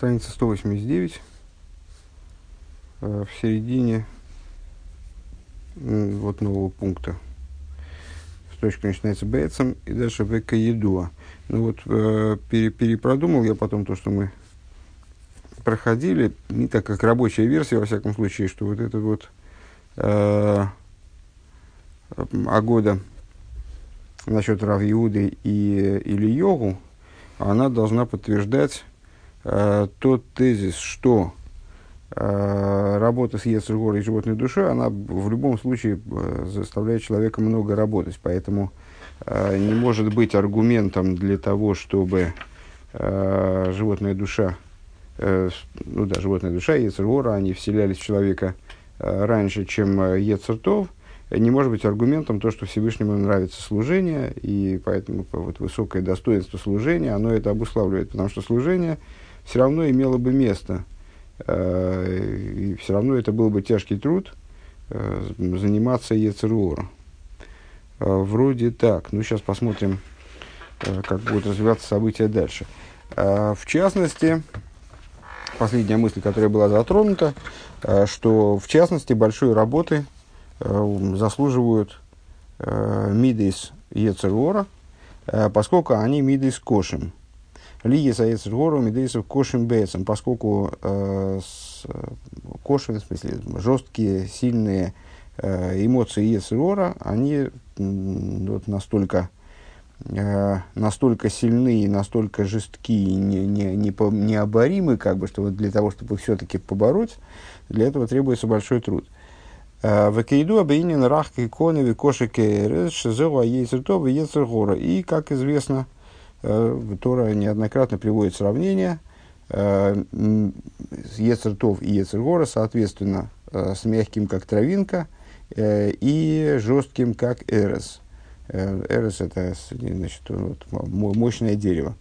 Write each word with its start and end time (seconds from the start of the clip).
страница 0.00 0.30
189, 0.30 1.20
в 3.02 3.28
середине 3.42 4.06
вот 5.76 6.40
нового 6.40 6.70
пункта. 6.70 7.16
Строчка 8.54 8.86
начинается 8.86 9.26
бейцем 9.26 9.76
и 9.84 9.92
дальше 9.92 10.24
века 10.24 10.56
едуа. 10.56 11.10
Ну 11.48 11.64
вот, 11.64 11.82
пере, 12.48 12.70
перепродумал 12.70 13.44
я 13.44 13.54
потом 13.54 13.84
то, 13.84 13.94
что 13.94 14.08
мы 14.08 14.30
проходили, 15.64 16.32
не 16.48 16.66
так 16.66 16.86
как 16.86 17.02
рабочая 17.02 17.44
версия, 17.44 17.76
во 17.76 17.84
всяком 17.84 18.14
случае, 18.14 18.48
что 18.48 18.64
вот 18.64 18.80
это 18.80 18.98
вот 19.00 19.28
э, 19.98 20.64
Агода 22.46 23.00
насчет 24.24 24.62
Рав 24.62 24.80
Иуды 24.80 25.36
и, 25.44 26.00
или 26.06 26.26
Йогу, 26.30 26.78
она 27.38 27.68
должна 27.68 28.06
подтверждать 28.06 28.82
э, 29.44 29.88
тот 29.98 30.24
тезис, 30.34 30.76
что 30.76 31.32
э, 32.10 32.98
работа 32.98 33.38
с 33.38 33.46
Ецергорой 33.46 34.00
и 34.00 34.02
животной 34.02 34.34
душой, 34.34 34.70
она 34.70 34.88
в 34.88 35.30
любом 35.30 35.58
случае 35.58 36.00
э, 36.10 36.46
заставляет 36.46 37.02
человека 37.02 37.40
много 37.40 37.76
работать. 37.76 38.18
Поэтому 38.22 38.72
э, 39.26 39.58
не 39.58 39.74
может 39.74 40.14
быть 40.14 40.34
аргументом 40.34 41.14
для 41.14 41.38
того, 41.38 41.74
чтобы 41.74 42.32
э, 42.92 43.72
животная 43.76 44.14
душа, 44.14 44.56
э, 45.18 45.50
ну 45.84 46.06
да, 46.06 46.20
животная 46.20 46.50
душа 46.50 46.76
и 46.76 46.84
Ецергора, 46.84 47.34
они 47.34 47.52
вселялись 47.52 47.98
в 47.98 48.02
человека 48.02 48.54
э, 48.98 49.24
раньше, 49.24 49.64
чем 49.64 50.00
э, 50.00 50.20
Ецертов– 50.20 50.88
не 51.38 51.50
может 51.50 51.70
быть 51.70 51.84
аргументом 51.84 52.40
то, 52.40 52.50
что 52.50 52.66
Всевышнему 52.66 53.16
нравится 53.16 53.62
служение, 53.62 54.32
и 54.42 54.80
поэтому 54.84 55.24
вот, 55.30 55.60
высокое 55.60 56.02
достоинство 56.02 56.58
служения, 56.58 57.12
оно 57.12 57.32
это 57.32 57.50
обуславливает, 57.50 58.10
потому 58.10 58.28
что 58.28 58.42
служение 58.42 58.98
все 59.50 59.58
равно 59.58 59.90
имело 59.90 60.16
бы 60.16 60.32
место, 60.32 60.84
э, 61.44 62.54
и 62.56 62.74
все 62.76 62.92
равно 62.92 63.16
это 63.16 63.32
был 63.32 63.50
бы 63.50 63.62
тяжкий 63.62 63.98
труд 63.98 64.32
э, 64.90 65.32
заниматься 65.36 66.14
Ецеруора. 66.14 66.86
Э, 67.98 68.04
вроде 68.04 68.70
так. 68.70 69.10
Ну, 69.10 69.24
сейчас 69.24 69.40
посмотрим, 69.40 69.98
как 70.78 71.20
будут 71.22 71.46
развиваться 71.46 71.88
события 71.88 72.28
дальше. 72.28 72.64
В 73.16 73.58
частности, 73.66 74.40
последняя 75.58 75.96
мысль, 75.96 76.20
которая 76.20 76.48
была 76.48 76.68
затронута, 76.68 77.34
что 78.06 78.56
в 78.56 78.68
частности 78.68 79.14
большой 79.14 79.52
работы 79.52 80.06
заслуживают 80.60 82.00
мидейс 82.60 83.72
ецергора, 83.90 84.66
э, 85.26 85.50
поскольку 85.50 85.94
они 85.94 86.20
мидейс 86.20 86.60
кошим. 86.60 87.12
Ли 87.82 88.12
за 88.12 88.26
ецергора 88.26 88.78
мидейсов 88.78 89.24
кошим 89.24 89.66
бейцем, 89.66 90.04
поскольку 90.04 90.72
э, 90.82 91.40
с, 91.42 91.86
кошим, 92.62 92.96
в 92.96 93.00
смысле, 93.00 93.38
жесткие, 93.56 94.26
сильные 94.26 94.92
э, 95.38 95.86
эмоции 95.86 96.24
ецергора, 96.24 96.94
они 97.00 97.48
вот 97.78 98.68
настолько 98.68 99.30
э, 100.04 100.58
настолько 100.74 101.30
сильны 101.30 101.82
и 101.82 101.88
настолько 101.88 102.44
жестки 102.44 102.92
и 102.92 103.14
не, 103.14 103.46
не, 103.46 103.74
не, 103.76 103.94
необоримы, 104.10 104.98
как 104.98 105.16
бы, 105.16 105.26
что 105.26 105.40
вот 105.40 105.56
для 105.56 105.70
того, 105.70 105.90
чтобы 105.90 106.18
все-таки 106.18 106.58
побороть, 106.58 107.16
для 107.70 107.88
этого 107.88 108.06
требуется 108.06 108.46
большой 108.46 108.82
труд. 108.82 109.08
Э, 109.82 110.12
Векейду 110.12 110.58
абейнин 110.58 111.02
рах 111.04 111.28
иконы 111.36 111.78
викоши 111.78 112.28
кейрес 112.28 112.92
шизеу 112.92 113.38
аейцертов 113.38 114.06
и 114.06 114.12
ецергора. 114.12 114.74
И, 114.74 115.02
как 115.02 115.32
известно, 115.32 115.86
э, 115.86 115.99
Тора 116.42 117.34
неоднократно 117.34 117.98
приводит 117.98 118.34
сравнение 118.34 118.98
э, 119.50 120.02
Ецертов 121.18 121.82
и 121.82 121.92
Ецергора, 121.92 122.46
соответственно, 122.46 123.30
с 123.52 123.84
мягким, 123.84 124.26
как 124.26 124.46
травинка, 124.46 125.08
и 125.56 126.56
жестким, 126.60 127.14
как 127.14 127.42
эрес. 127.52 128.00
Эрес– 128.48 129.20
это 129.20 129.54
значит, 129.70 130.22
вот, 130.28 130.64
мощное 130.70 131.56
дерево. 131.56 131.94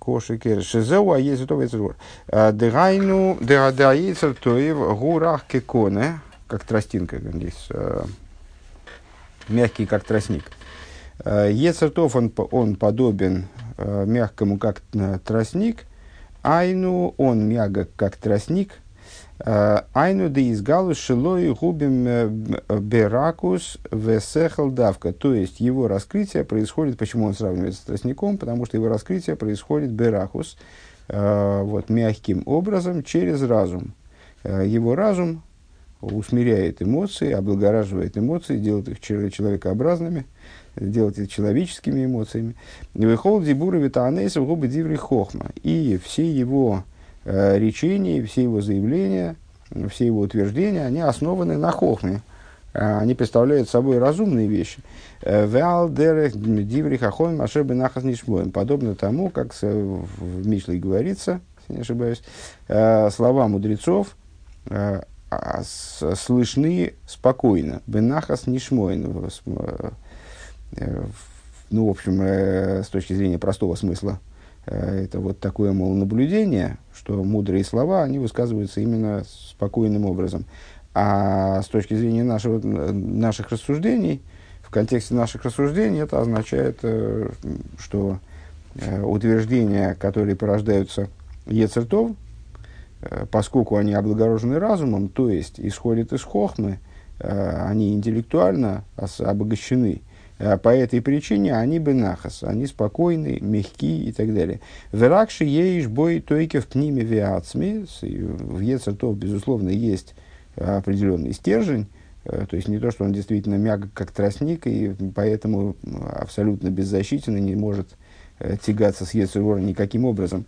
Кошики. 0.00 0.60
Шизеу 0.60 1.12
а 1.12 1.18
есть 1.18 1.42
готовый 1.42 1.68
циргор. 1.68 1.96
Дегайну 2.28 3.38
дегадаицер 3.40 4.34
тоев 4.34 4.76
гурах 4.98 5.44
кеконе, 5.46 6.20
как 6.46 6.64
тростинка, 6.64 7.18
здесь, 7.18 7.68
мягкий, 9.48 9.86
как 9.86 10.04
тростник. 10.04 10.44
Ецертов, 11.26 12.14
он, 12.14 12.32
он 12.52 12.76
подобен 12.76 13.46
мягкому, 13.78 14.58
как 14.58 14.82
тростник, 15.24 15.86
айну, 16.42 17.14
он 17.16 17.48
мягок, 17.48 17.90
как 17.96 18.16
тростник– 18.16 18.74
Э, 19.38 19.82
Айну 19.92 20.30
да 20.30 20.40
изгалу 20.40 20.94
шилой 20.94 21.52
губим 21.52 22.06
э, 22.06 22.28
беракус 22.80 23.78
весехал 23.90 24.70
давка. 24.70 25.12
То 25.12 25.34
есть 25.34 25.60
его 25.60 25.88
раскрытие 25.88 26.44
происходит, 26.44 26.96
почему 26.96 27.26
он 27.26 27.34
сравнивается 27.34 27.82
с 27.82 27.84
тростником, 27.84 28.38
потому 28.38 28.64
что 28.64 28.76
его 28.76 28.88
раскрытие 28.88 29.36
происходит 29.36 29.90
беракус, 29.90 30.56
э, 31.08 31.62
вот, 31.62 31.90
мягким 31.90 32.42
образом 32.46 33.02
через 33.02 33.42
разум. 33.42 33.94
Его 34.44 34.94
разум 34.94 35.42
усмиряет 36.00 36.80
эмоции, 36.80 37.32
облагораживает 37.32 38.16
эмоции, 38.16 38.58
делает 38.58 38.88
их 38.88 39.00
человекообразными, 39.00 40.24
делает 40.76 41.18
их 41.18 41.30
человеческими 41.30 42.04
эмоциями. 42.04 42.54
Выхол 42.94 43.40
дибуры 43.40 43.78
витаанейсов 43.80 44.46
губы 44.46 44.68
диври 44.68 44.96
хохма. 44.96 45.46
И 45.62 45.98
все 46.02 46.30
его 46.30 46.84
э, 47.24 47.58
речения, 47.58 48.22
все 48.22 48.42
его 48.42 48.60
заявления, 48.60 49.36
все 49.90 50.06
его 50.06 50.20
утверждения, 50.20 50.84
они 50.84 51.00
основаны 51.00 51.56
на 51.56 51.70
хохме. 51.70 52.22
Э, 52.72 52.98
они 52.98 53.14
представляют 53.14 53.68
собой 53.68 53.98
разумные 53.98 54.46
вещи. 54.46 54.80
Э, 55.22 55.46
Подобно 58.50 58.94
тому, 58.94 59.30
как 59.30 59.54
в 59.60 60.46
Мишле 60.46 60.78
говорится, 60.78 61.40
если 61.60 61.74
не 61.74 61.80
ошибаюсь, 61.80 62.22
э, 62.68 63.10
слова 63.10 63.48
мудрецов 63.48 64.16
а, 64.68 65.62
слышны 65.62 66.94
спокойно. 67.06 67.82
Бенахас 67.86 68.46
нишмойн. 68.46 69.22
Ну, 71.70 71.86
в 71.86 71.90
общем, 71.90 72.20
с 72.22 72.88
точки 72.88 73.12
зрения 73.12 73.38
простого 73.38 73.74
смысла 73.74 74.20
Э, 74.66 75.04
это 75.04 75.20
вот 75.20 75.38
такое, 75.38 75.72
мол, 75.72 75.94
наблюдение, 75.94 76.78
что 76.94 77.22
мудрые 77.22 77.64
слова, 77.64 78.02
они 78.02 78.18
высказываются 78.18 78.80
именно 78.80 79.22
спокойным 79.24 80.04
образом. 80.04 80.44
А 80.94 81.62
с 81.62 81.66
точки 81.66 81.94
зрения 81.94 82.24
нашего, 82.24 82.58
наших 82.60 83.50
рассуждений, 83.50 84.22
в 84.62 84.70
контексте 84.70 85.14
наших 85.14 85.44
рассуждений, 85.44 86.00
это 86.00 86.20
означает, 86.20 86.78
э, 86.82 87.30
что 87.78 88.18
э, 88.74 89.02
утверждения, 89.02 89.94
которые 89.94 90.36
порождаются 90.36 91.08
ецертов, 91.46 92.12
поскольку 93.30 93.76
они 93.76 93.92
облагорожены 93.92 94.58
разумом, 94.58 95.08
то 95.08 95.30
есть 95.30 95.60
исходят 95.60 96.12
из 96.12 96.22
хохмы, 96.22 96.80
они 97.20 97.94
интеллектуально 97.94 98.84
обогащены– 98.96 100.00
Э, 100.15 100.15
по 100.38 100.68
этой 100.68 101.00
причине 101.00 101.56
они 101.56 101.78
бы 101.78 101.94
нахас, 101.94 102.42
они 102.42 102.66
спокойны, 102.66 103.38
мягкие 103.40 104.04
и 104.04 104.12
так 104.12 104.34
далее. 104.34 104.60
Веракши 104.92 105.44
еиш 105.44 105.86
бой 105.88 106.20
тойке 106.20 106.60
в 106.60 106.66
пниме 106.66 107.02
виацми, 107.02 107.86
в 108.02 108.60
Ецертов, 108.60 109.16
безусловно, 109.16 109.70
есть 109.70 110.14
определенный 110.56 111.32
стержень, 111.32 111.86
э, 112.24 112.46
то 112.48 112.56
есть 112.56 112.68
не 112.68 112.78
то, 112.78 112.90
что 112.90 113.04
он 113.04 113.12
действительно 113.12 113.56
мягок, 113.56 113.90
как 113.94 114.10
тростник, 114.10 114.66
и 114.66 114.94
поэтому 115.14 115.76
абсолютно 116.12 116.70
беззащитен 116.70 117.36
и 117.36 117.40
не 117.40 117.56
может 117.56 117.88
э, 118.38 118.56
тягаться 118.56 119.06
с 119.06 119.14
Ецерора 119.14 119.58
никаким 119.58 120.04
образом. 120.04 120.44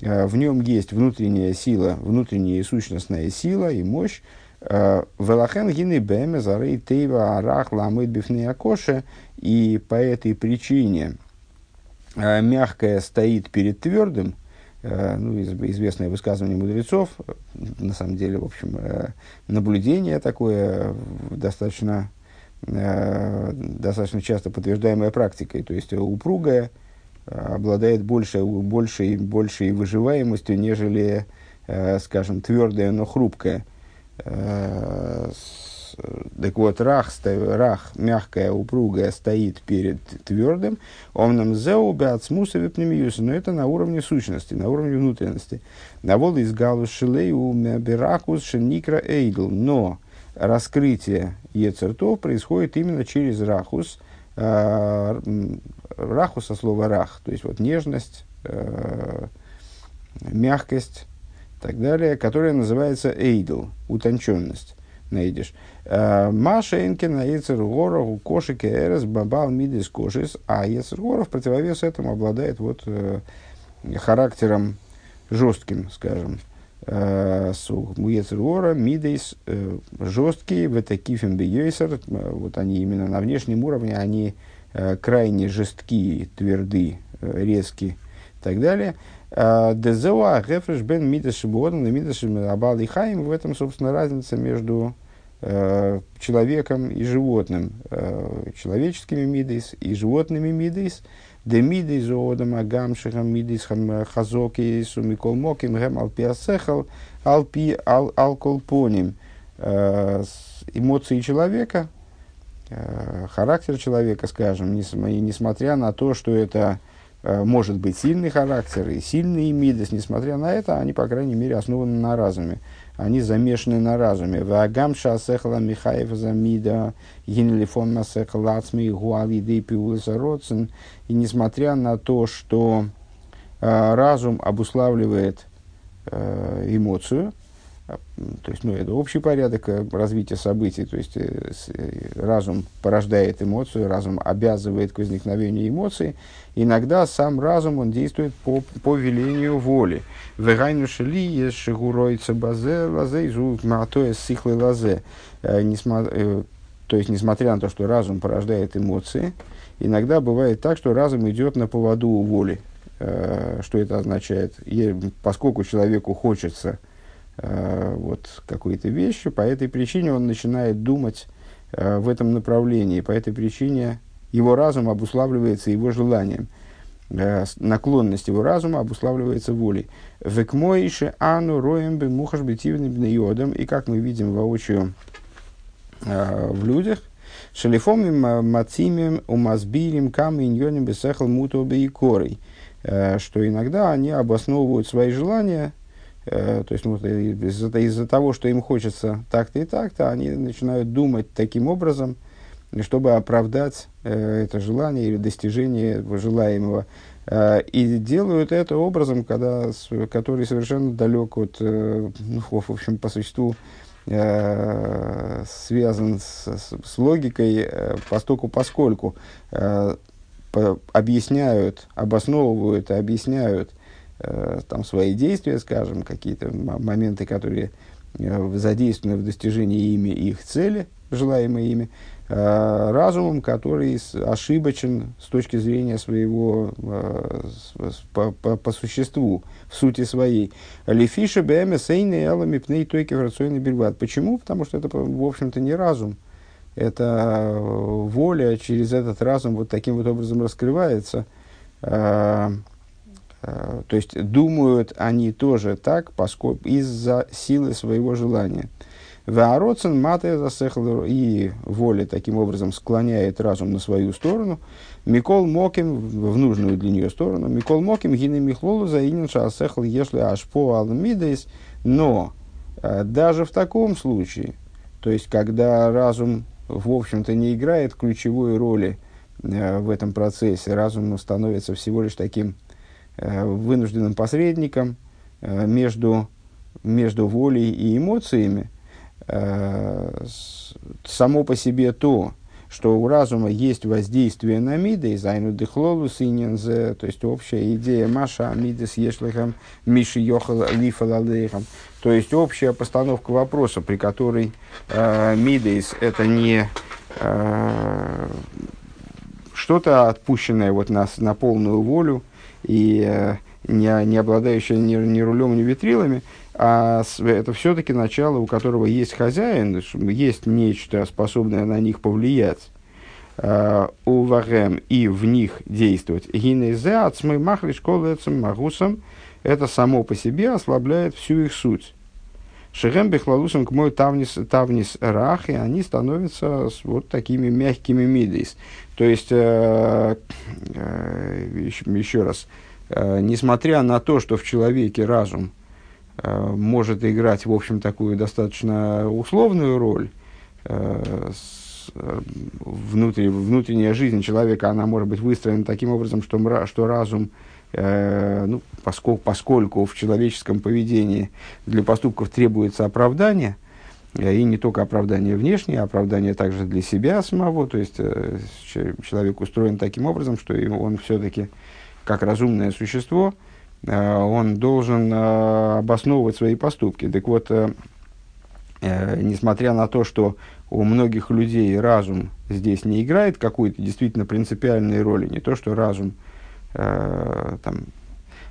В 0.00 0.36
нем 0.36 0.60
есть 0.60 0.92
внутренняя 0.92 1.52
сила, 1.52 1.98
внутренняя 2.00 2.62
сущностная 2.62 3.30
сила 3.30 3.72
и 3.72 3.82
мощь, 3.82 4.20
Велахен 4.60 5.70
гины 5.70 6.00
бэме 6.00 6.40
зарей 6.40 6.78
тейва 6.78 7.38
арах 7.38 7.72
ламыт 7.72 8.08
бифны 8.08 8.46
акоше. 8.46 9.04
И 9.40 9.80
по 9.88 9.94
этой 9.94 10.34
причине 10.34 11.14
э, 12.16 12.42
мягкое 12.42 13.00
стоит 13.00 13.50
перед 13.50 13.80
твердым, 13.80 14.34
э, 14.82 15.16
ну, 15.16 15.40
известное 15.40 16.08
высказывание 16.08 16.56
мудрецов, 16.56 17.10
на 17.54 17.92
самом 17.94 18.16
деле, 18.16 18.38
в 18.38 18.44
общем, 18.44 18.76
э, 18.78 19.08
наблюдение 19.46 20.18
такое 20.18 20.94
достаточно, 21.30 22.10
достаточно 22.62 24.20
часто 24.20 24.50
подтверждаемое 24.50 25.12
практикой, 25.12 25.62
то 25.62 25.72
есть 25.72 25.92
упругое 25.92 26.72
обладает 27.26 28.02
большей, 28.02 28.42
большей, 28.42 29.16
большей 29.16 29.70
выживаемостью, 29.70 30.58
нежели, 30.58 31.26
скажем, 32.00 32.40
твердое, 32.40 32.90
но 32.90 33.04
хрупкое. 33.04 33.64
Так 36.40 36.56
вот, 36.56 36.80
рах, 36.80 37.10
рах, 37.24 37.92
мягкая, 37.96 38.52
упругая, 38.52 39.10
стоит 39.10 39.60
перед 39.62 39.98
твердым. 40.24 40.78
Он 41.12 41.34
нам 41.36 41.54
зеу 41.54 41.92
беацмуса 41.92 42.58
випнемиюса. 42.58 43.22
Но 43.22 43.32
это 43.32 43.52
на 43.52 43.66
уровне 43.66 44.00
сущности, 44.00 44.54
на 44.54 44.68
уровне 44.68 44.96
внутренности. 44.96 45.60
На 46.02 46.16
воле 46.16 46.42
из 46.42 46.52
галус 46.52 46.90
шилей 46.90 47.32
у 47.32 47.52
беракус 47.52 48.44
шеникра 48.44 49.02
эйдл. 49.04 49.48
Но 49.48 49.98
раскрытие 50.36 51.36
ецертов 51.52 52.20
происходит 52.20 52.76
именно 52.76 53.04
через 53.04 53.40
рахус. 53.40 53.98
Э, 54.36 55.20
рахус 55.96 56.46
со 56.46 56.54
слова 56.54 56.86
рах. 56.86 57.20
То 57.24 57.32
есть 57.32 57.42
вот 57.42 57.58
нежность, 57.58 58.24
э, 58.44 59.26
мягкость 60.20 61.06
так 61.60 61.80
далее, 61.80 62.16
которая 62.16 62.52
называется 62.52 63.10
эйдл, 63.10 63.66
утонченность 63.88 64.76
найдешь. 65.10 65.52
Э, 65.84 66.30
Маша 66.30 66.86
Энкина 66.86 67.26
Ецергора 67.26 68.00
у 68.00 68.18
кошек 68.18 68.62
эрес 68.64 69.04
бабал 69.04 69.50
мидис 69.50 69.88
кошис, 69.88 70.36
а 70.46 70.66
Ецергора 70.66 71.24
в 71.24 71.28
противовес 71.28 71.82
этому 71.82 72.12
обладает 72.12 72.58
вот 72.60 72.82
э, 72.86 73.20
характером 73.96 74.76
жестким, 75.30 75.90
скажем. 75.90 76.40
Э, 76.86 77.52
у 77.68 78.08
Ецергора 78.08 78.74
мидис 78.74 79.34
жесткие, 79.98 80.68
в 80.68 80.80
такифем 80.82 81.36
бейойсер, 81.36 82.00
вот 82.06 82.58
они 82.58 82.78
именно 82.78 83.06
на 83.06 83.20
внешнем 83.20 83.64
уровне, 83.64 83.96
они 83.96 84.34
крайне 85.00 85.48
жесткие, 85.48 86.26
тверды, 86.36 86.98
резкие 87.22 87.92
и 87.92 88.44
так 88.44 88.60
далее. 88.60 88.94
Дезеуа 89.30 90.40
Гефреш 90.40 90.82
бен 90.82 91.08
Мидаш 91.10 91.44
Боден 91.44 91.86
и 91.86 91.90
Мидаш 91.90 92.24
Абал 92.24 92.78
и 92.78 92.86
Хайм. 92.86 93.24
В 93.24 93.30
этом, 93.30 93.54
собственно, 93.54 93.92
разница 93.92 94.36
между 94.36 94.94
э, 95.42 96.00
человеком 96.18 96.90
и 96.90 97.04
животным. 97.04 97.72
Э, 97.90 98.50
человеческими 98.56 99.24
мидейс 99.24 99.74
и 99.80 99.94
животными 99.94 100.50
мидейс. 100.50 101.02
Де 101.44 101.60
мидейс 101.60 102.04
зоодам 102.04 102.54
агамшихам 102.54 103.26
мидейс 103.28 103.68
хазоки 104.12 104.82
сумикол 104.82 105.34
моким 105.34 105.74
гэм 105.74 105.98
алпи 105.98 106.22
асехал 106.22 106.86
алпи 107.22 107.76
ал 107.84 108.12
алколпоним. 108.16 109.14
Э, 109.58 110.24
эмоции 110.72 111.20
человека, 111.20 111.88
характер 113.30 113.78
человека, 113.78 114.26
скажем, 114.26 114.74
несмотря 114.74 115.76
на 115.76 115.92
то, 115.92 116.12
что 116.12 116.34
это 116.34 116.80
может 117.22 117.78
быть 117.78 117.98
сильный 117.98 118.30
характер 118.30 118.88
и 118.88 119.00
сильный 119.00 119.50
мидас, 119.50 119.90
несмотря 119.92 120.36
на 120.36 120.52
это, 120.52 120.78
они, 120.78 120.92
по 120.92 121.08
крайней 121.08 121.34
мере, 121.34 121.56
основаны 121.56 121.98
на 122.00 122.16
разуме. 122.16 122.60
Они 122.98 123.20
замешаны 123.20 123.78
на 123.78 123.96
разуме. 123.96 124.42
Вагам 124.42 124.94
шасехала 124.96 125.58
Михаев 125.58 126.10
замида, 126.10 126.94
гинелифон 127.28 127.94
масехал 127.94 128.48
ацми 128.48 128.90
гуали 128.90 129.38
дейпиулеса 129.38 130.18
родсен. 130.18 130.70
И 131.06 131.14
несмотря 131.14 131.76
на 131.76 131.96
то, 131.96 132.26
что 132.26 132.86
э, 133.60 133.94
разум 133.94 134.40
обуславливает 134.42 135.46
э, 136.06 136.66
эмоцию, 136.68 137.32
то 137.88 138.50
есть, 138.50 138.64
ну, 138.64 138.74
это 138.74 138.92
общий 138.92 139.18
порядок 139.18 139.66
э, 139.68 139.86
развития 139.92 140.36
событий, 140.36 140.84
то 140.84 140.98
есть 140.98 141.16
э, 141.16 141.52
э, 141.68 142.08
разум 142.16 142.66
порождает 142.82 143.40
эмоцию, 143.42 143.88
разум 143.88 144.20
обязывает 144.22 144.92
к 144.92 144.98
возникновению 144.98 145.68
эмоций. 145.68 146.14
Иногда 146.54 147.06
сам 147.06 147.40
разум, 147.40 147.78
он 147.78 147.90
действует 147.90 148.34
по, 148.44 148.62
по 148.82 148.94
велению 148.94 149.58
воли. 149.58 150.02
То 156.88 156.96
есть, 156.96 157.08
несмотря 157.08 157.54
на 157.54 157.60
то, 157.60 157.68
что 157.70 157.86
разум 157.86 158.20
порождает 158.20 158.76
эмоции, 158.76 159.32
иногда 159.80 160.20
бывает 160.20 160.60
так, 160.60 160.76
что 160.76 160.92
разум 160.92 161.28
идет 161.30 161.56
на 161.56 161.66
поводу 161.66 162.08
у 162.08 162.22
воли. 162.22 162.60
Что 162.98 163.78
это 163.78 163.98
означает? 163.98 164.54
Поскольку 165.22 165.64
человеку 165.64 166.14
хочется 166.14 166.78
Э, 167.40 167.94
вот 167.96 168.42
какой-то 168.46 168.88
вещи, 168.88 169.30
по 169.30 169.42
этой 169.42 169.68
причине 169.68 170.12
он 170.12 170.26
начинает 170.26 170.82
думать 170.82 171.28
э, 171.72 171.98
в 171.98 172.08
этом 172.08 172.32
направлении, 172.32 173.00
по 173.00 173.12
этой 173.12 173.32
причине 173.32 174.00
его 174.32 174.56
разум 174.56 174.88
обуславливается 174.88 175.70
его 175.70 175.92
желанием, 175.92 176.48
э, 177.10 177.44
наклонность 177.56 178.26
его 178.26 178.42
разума 178.42 178.80
обуславливается 178.80 179.52
волей. 179.52 179.88
Векмоише 180.20 181.14
ану 181.20 181.60
роем 181.60 181.98
бе 181.98 182.08
мухаш 182.08 182.40
йодом, 182.40 183.52
и 183.52 183.66
как 183.66 183.86
мы 183.86 183.98
видим 183.98 184.32
воочию 184.32 184.94
в 186.00 186.64
людях, 186.64 187.02
шалифомим 187.52 188.50
мацимим 188.50 189.22
умазбирим 189.26 190.12
кам 190.12 190.40
иньоним 190.40 190.84
бесехал 190.84 191.26
муто 191.26 191.64
бейкорой, 191.64 192.38
что 192.82 193.48
иногда 193.48 193.90
они 193.90 194.10
обосновывают 194.10 194.86
свои 194.86 195.10
желания 195.10 195.72
то 196.30 196.66
есть 196.70 196.84
ну, 196.84 196.96
из-за, 196.96 197.78
из 197.78 198.08
того, 198.08 198.32
что 198.32 198.48
им 198.48 198.60
хочется 198.62 199.24
так-то 199.30 199.58
и 199.58 199.64
так-то, 199.64 200.10
они 200.10 200.30
начинают 200.30 200.92
думать 200.92 201.32
таким 201.32 201.68
образом, 201.68 202.16
чтобы 202.80 203.12
оправдать 203.12 203.88
э, 204.04 204.44
это 204.44 204.60
желание 204.60 205.06
или 205.06 205.16
достижение 205.16 206.04
желаемого. 206.18 206.86
Э, 207.26 207.60
и 207.62 207.98
делают 207.98 208.52
это 208.52 208.76
образом, 208.76 209.24
когда, 209.24 209.70
который 210.10 210.46
совершенно 210.46 210.92
далек 210.92 211.36
от, 211.36 211.56
э, 211.60 212.10
ну, 212.18 212.40
в 212.50 212.70
общем, 212.70 212.98
по 212.98 213.08
существу, 213.08 213.54
э, 214.06 215.44
связан 215.48 216.18
с, 216.18 216.46
с, 216.46 216.72
с 216.84 216.98
логикой 216.98 217.66
э, 217.70 217.96
постоку 218.10 218.48
поскольку 218.48 219.16
э, 219.50 219.96
по, 220.52 220.78
объясняют, 220.92 221.86
обосновывают 221.94 222.90
объясняют 222.90 223.70
Э, 224.20 224.58
там, 224.66 224.82
свои 224.82 225.14
действия, 225.14 225.60
скажем, 225.60 226.02
какие-то 226.02 226.52
моменты, 226.52 227.24
которые 227.24 227.70
э, 228.18 228.52
задействованы 228.56 229.16
в 229.16 229.24
достижении 229.24 229.94
ими 229.94 230.08
их 230.08 230.42
цели, 230.42 230.88
желаемой 231.12 231.68
ими, 231.68 231.88
э, 232.28 232.90
разумом, 232.90 233.40
который 233.40 233.96
ошибочен 234.14 235.14
с 235.20 235.28
точки 235.28 235.56
зрения 235.56 235.98
своего 235.98 236.72
по, 238.12 238.32
по, 238.32 238.56
по 238.56 238.72
существу, 238.72 239.44
в 239.70 239.76
сути 239.76 240.02
своей. 240.02 240.52
Лефиша 240.88 241.44
бэме 241.44 241.78
сейны 241.78 242.24
элами 242.24 242.58
пней 242.58 242.86
тойки 242.86 243.14
рационный 243.14 243.60
бельват. 243.60 243.98
Почему? 243.98 244.38
Потому 244.38 244.64
что 244.64 244.78
это, 244.78 244.88
в 244.88 245.24
общем-то, 245.24 245.60
не 245.60 245.76
разум. 245.76 246.16
Это 246.74 247.56
воля 247.60 248.56
через 248.56 248.92
этот 248.92 249.22
разум 249.22 249.54
вот 249.54 249.68
таким 249.68 249.94
вот 249.94 250.08
образом 250.08 250.42
раскрывается. 250.42 251.24
То 253.40 253.96
есть 253.96 254.20
думают 254.20 254.92
они 254.96 255.32
тоже 255.32 255.76
так, 255.76 256.12
поскольку 256.12 256.68
из-за 256.68 257.28
силы 257.30 257.72
своего 257.72 258.14
желания. 258.14 258.68
Ваароцен 259.28 260.00
мате 260.00 260.38
засехал 260.38 261.04
и 261.04 261.50
воля 261.64 262.06
таким 262.06 262.38
образом 262.38 262.72
склоняет 262.72 263.42
разум 263.42 263.72
на 263.72 263.78
свою 263.78 264.14
сторону. 264.14 264.58
Микол 265.04 265.46
Моким 265.46 265.96
в 265.96 266.38
нужную 266.38 266.78
для 266.78 266.90
нее 266.90 267.10
сторону. 267.10 267.46
Микол 267.46 267.82
Моким 267.82 268.14
гины 268.14 268.40
Михлолу 268.40 268.86
за 268.86 269.06
ининша 269.06 269.44
асехал 269.44 269.82
если 269.82 270.18
аж 270.20 270.44
по 270.44 270.76
алмидейс. 270.76 271.46
Но 271.84 272.32
э, 272.82 273.04
даже 273.04 273.44
в 273.44 273.50
таком 273.50 273.98
случае, 273.98 274.54
то 275.02 275.10
есть 275.10 275.26
когда 275.26 275.92
разум 275.92 276.46
в 276.66 276.90
общем-то 276.90 277.34
не 277.34 277.52
играет 277.52 277.94
ключевой 277.94 278.56
роли 278.56 278.98
э, 279.42 279.78
в 279.78 279.90
этом 279.90 280.14
процессе, 280.14 280.72
разум 280.72 281.18
становится 281.18 281.74
всего 281.74 282.00
лишь 282.00 282.14
таким 282.14 282.54
Э, 282.54 282.67
вынужденным 283.20 284.14
посредником 284.14 284.96
э, 285.40 285.66
между, 285.66 286.28
между 286.82 287.26
волей 287.26 287.70
и 287.70 287.96
эмоциями, 287.96 288.70
э, 289.26 290.24
само 291.04 291.44
по 291.44 291.56
себе 291.56 291.92
то, 291.92 292.32
что 292.68 292.98
у 292.98 293.08
разума 293.08 293.48
есть 293.48 293.86
воздействие 293.86 294.60
на 294.60 294.76
миды, 294.76 295.16
зайну 295.16 295.52
дыхлолус 295.52 296.20
ининзе, 296.20 296.94
то 296.94 297.06
есть 297.06 297.24
общая 297.24 297.74
идея 297.74 298.08
маша 298.08 298.52
мидес 298.54 298.98
ешлихам 298.98 299.54
миши 299.86 300.20
йохал 300.20 300.64
лифалалейхам, 300.72 301.64
то 302.02 302.12
есть 302.12 302.34
общая 302.34 302.72
постановка 302.72 303.30
вопроса, 303.30 303.80
при 303.80 303.96
которой 303.96 304.52
э, 304.90 305.34
мидес 305.36 305.94
это 306.00 306.26
не 306.26 306.68
э, 307.20 308.28
что-то 309.58 310.08
отпущенное 310.08 310.70
вот 310.70 310.88
на, 310.88 311.08
на 311.18 311.34
полную 311.34 311.82
волю, 311.82 312.22
и 312.62 313.04
э, 313.04 313.36
не, 313.66 314.04
не 314.06 314.16
обладающая 314.16 314.76
ни, 314.76 314.94
ни 314.94 315.20
рулем, 315.20 315.56
ни 315.56 315.62
витрилами, 315.62 316.22
а 316.54 317.02
это 317.18 317.52
все-таки 317.52 317.92
начало, 317.92 318.38
у 318.38 318.46
которого 318.46 318.86
есть 318.86 319.14
хозяин, 319.14 319.82
есть 319.94 320.46
нечто, 320.46 321.04
способное 321.06 321.64
на 321.64 321.80
них 321.80 322.00
повлиять, 322.00 322.70
э, 323.36 323.88
у 324.04 324.22
варем 324.22 324.80
и 324.88 325.08
в 325.08 325.24
них 325.24 325.60
действовать. 325.66 326.32
Гинезе 326.32 326.94
ацмы 326.94 327.40
махли 327.40 327.72
школы 327.72 328.16
магусом, 328.26 329.02
это 329.42 329.66
само 329.66 330.04
по 330.04 330.14
себе 330.14 330.50
ослабляет 330.50 331.16
всю 331.16 331.40
их 331.40 331.52
суть. 331.52 331.94
Шехем 332.80 333.10
бехлалусом 333.10 333.66
к 333.66 333.72
мой 333.72 333.90
тавнис, 333.90 334.38
тавнис 334.48 334.98
рах, 335.00 335.48
и 335.48 335.52
они 335.52 335.82
становятся 335.82 336.68
вот 336.84 337.08
такими 337.08 337.48
мягкими 337.48 338.04
мидейс. 338.04 338.56
То 338.94 339.02
есть, 339.02 339.32
э, 339.32 340.14
э, 340.74 341.48
еще, 341.56 341.84
еще 341.90 342.22
раз, 342.22 342.46
э, 342.90 343.18
несмотря 343.20 343.82
на 343.82 343.98
то, 343.98 344.20
что 344.20 344.36
в 344.36 344.44
человеке 344.44 345.04
разум 345.04 345.50
э, 346.18 346.52
может 346.52 347.02
играть, 347.04 347.46
в 347.46 347.52
общем, 347.52 347.80
такую 347.80 348.16
достаточно 348.16 349.10
условную 349.10 349.76
роль, 349.76 350.10
э, 350.64 351.32
с, 351.34 351.90
э, 351.96 352.20
внутренняя, 352.60 353.32
внутренняя 353.32 353.92
жизнь 353.92 354.22
человека, 354.22 354.70
она 354.70 354.86
может 354.86 355.08
быть 355.08 355.18
выстроена 355.18 355.64
таким 355.64 355.90
образом, 355.90 356.22
что, 356.22 356.66
что 356.66 356.86
разум 356.86 357.30
ну, 357.72 358.62
поскольку, 358.82 359.20
поскольку 359.22 359.84
в 359.84 359.94
человеческом 359.94 360.60
поведении 360.60 361.30
для 361.66 361.82
поступков 361.82 362.30
требуется 362.30 362.84
оправдание, 362.84 363.56
э, 364.16 364.34
и 364.34 364.44
не 364.44 364.56
только 364.56 364.82
оправдание 364.82 365.36
внешнее, 365.36 365.80
а 365.80 365.84
оправдание 365.84 366.34
также 366.34 366.64
для 366.64 366.80
себя 366.80 367.22
самого, 367.22 367.66
то 367.66 367.76
есть 367.76 367.96
э, 367.98 368.38
человек 368.64 369.40
устроен 369.40 369.76
таким 369.76 370.06
образом, 370.06 370.38
что 370.38 370.54
он 370.54 370.96
все-таки, 370.98 371.48
как 372.04 372.22
разумное 372.22 372.70
существо, 372.70 373.34
он 373.86 374.56
должен 374.56 375.12
обосновывать 375.12 376.34
свои 376.34 376.56
поступки. 376.56 377.08
Так 377.08 377.28
вот, 377.28 377.48
несмотря 378.82 379.72
на 379.72 379.86
то, 379.86 380.02
что 380.02 380.36
у 380.68 380.82
многих 380.82 381.30
людей 381.30 381.78
разум 381.78 382.30
здесь 382.48 382.84
не 382.84 383.04
играет 383.04 383.38
какой-то 383.38 383.80
действительно 383.80 384.26
принципиальной 384.26 385.00
роли, 385.00 385.28
не 385.28 385.38
то, 385.38 385.54
что 385.54 385.76
разум– 385.76 386.14
Э, 386.22 386.27
там, 386.72 387.84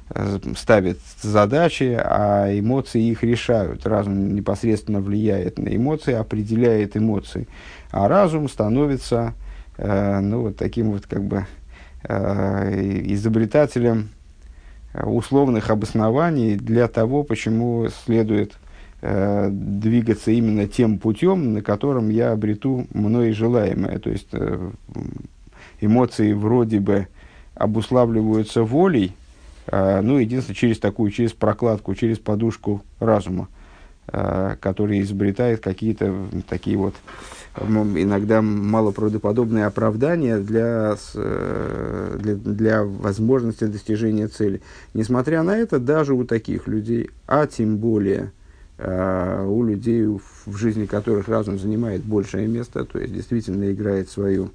э, 0.10 0.40
ставит 0.56 1.00
задачи, 1.22 1.98
а 2.00 2.48
эмоции 2.52 3.04
их 3.04 3.24
решают. 3.24 3.86
Разум 3.86 4.34
непосредственно 4.36 5.00
влияет 5.00 5.60
на 5.60 5.76
эмоции, 5.76 6.14
определяет 6.14 6.98
эмоции. 6.98 7.48
А 7.92 8.08
разум 8.08 8.50
становится 8.50 9.34
э, 9.78 10.20
ну, 10.20 10.42
вот 10.42 10.58
таким 10.58 10.92
вот 10.92 11.06
как 11.08 11.24
бы 11.24 11.46
э, 12.04 13.02
изобретателем 13.06 14.10
условных 14.94 15.70
обоснований 15.70 16.56
для 16.56 16.88
того, 16.88 17.24
почему 17.24 17.88
следует 18.06 18.58
э, 19.02 19.50
двигаться 19.52 20.32
именно 20.32 20.68
тем 20.68 20.98
путем, 20.98 21.54
на 21.54 21.62
котором 21.62 22.10
я 22.10 22.32
обрету 22.32 22.88
мной 22.94 23.32
желаемое. 23.32 24.00
То 24.00 24.10
есть 24.10 24.30
э, 24.32 24.72
эмоции 25.82 26.34
вроде 26.34 26.80
бы 26.80 27.08
обуславливаются 27.58 28.64
волей, 28.64 29.16
э, 29.68 30.02
ну, 30.02 30.18
единственное, 30.18 30.56
через 30.56 30.80
такую, 30.80 31.12
через 31.12 31.34
прокладку, 31.34 31.96
через 31.96 32.20
подушку 32.20 32.84
разума, 33.00 33.48
э, 34.08 34.56
который 34.60 35.02
изобретает 35.02 35.62
какие-то 35.62 36.14
такие 36.48 36.78
вот 36.78 36.96
иногда 37.60 38.44
малоправдоподобные 38.44 39.66
оправдания 39.66 40.38
для, 40.38 40.96
э, 41.16 42.18
для, 42.22 42.36
для 42.36 42.84
возможности 42.84 43.64
достижения 43.64 44.28
цели. 44.28 44.62
Несмотря 44.94 45.42
на 45.42 45.58
это, 45.58 45.80
даже 45.80 46.14
у 46.14 46.24
таких 46.24 46.68
людей, 46.68 47.10
а 47.26 47.48
тем 47.48 47.78
более 47.78 48.32
у 48.80 49.64
людей, 49.64 50.06
в 50.06 50.56
жизни 50.56 50.86
которых 50.86 51.28
разум 51.28 51.58
занимает 51.58 52.04
большее 52.04 52.48
место, 52.48 52.86
то 52.86 53.00
есть 53.00 53.12
действительно 53.12 53.72
играет 53.72 54.08
свою 54.08 54.52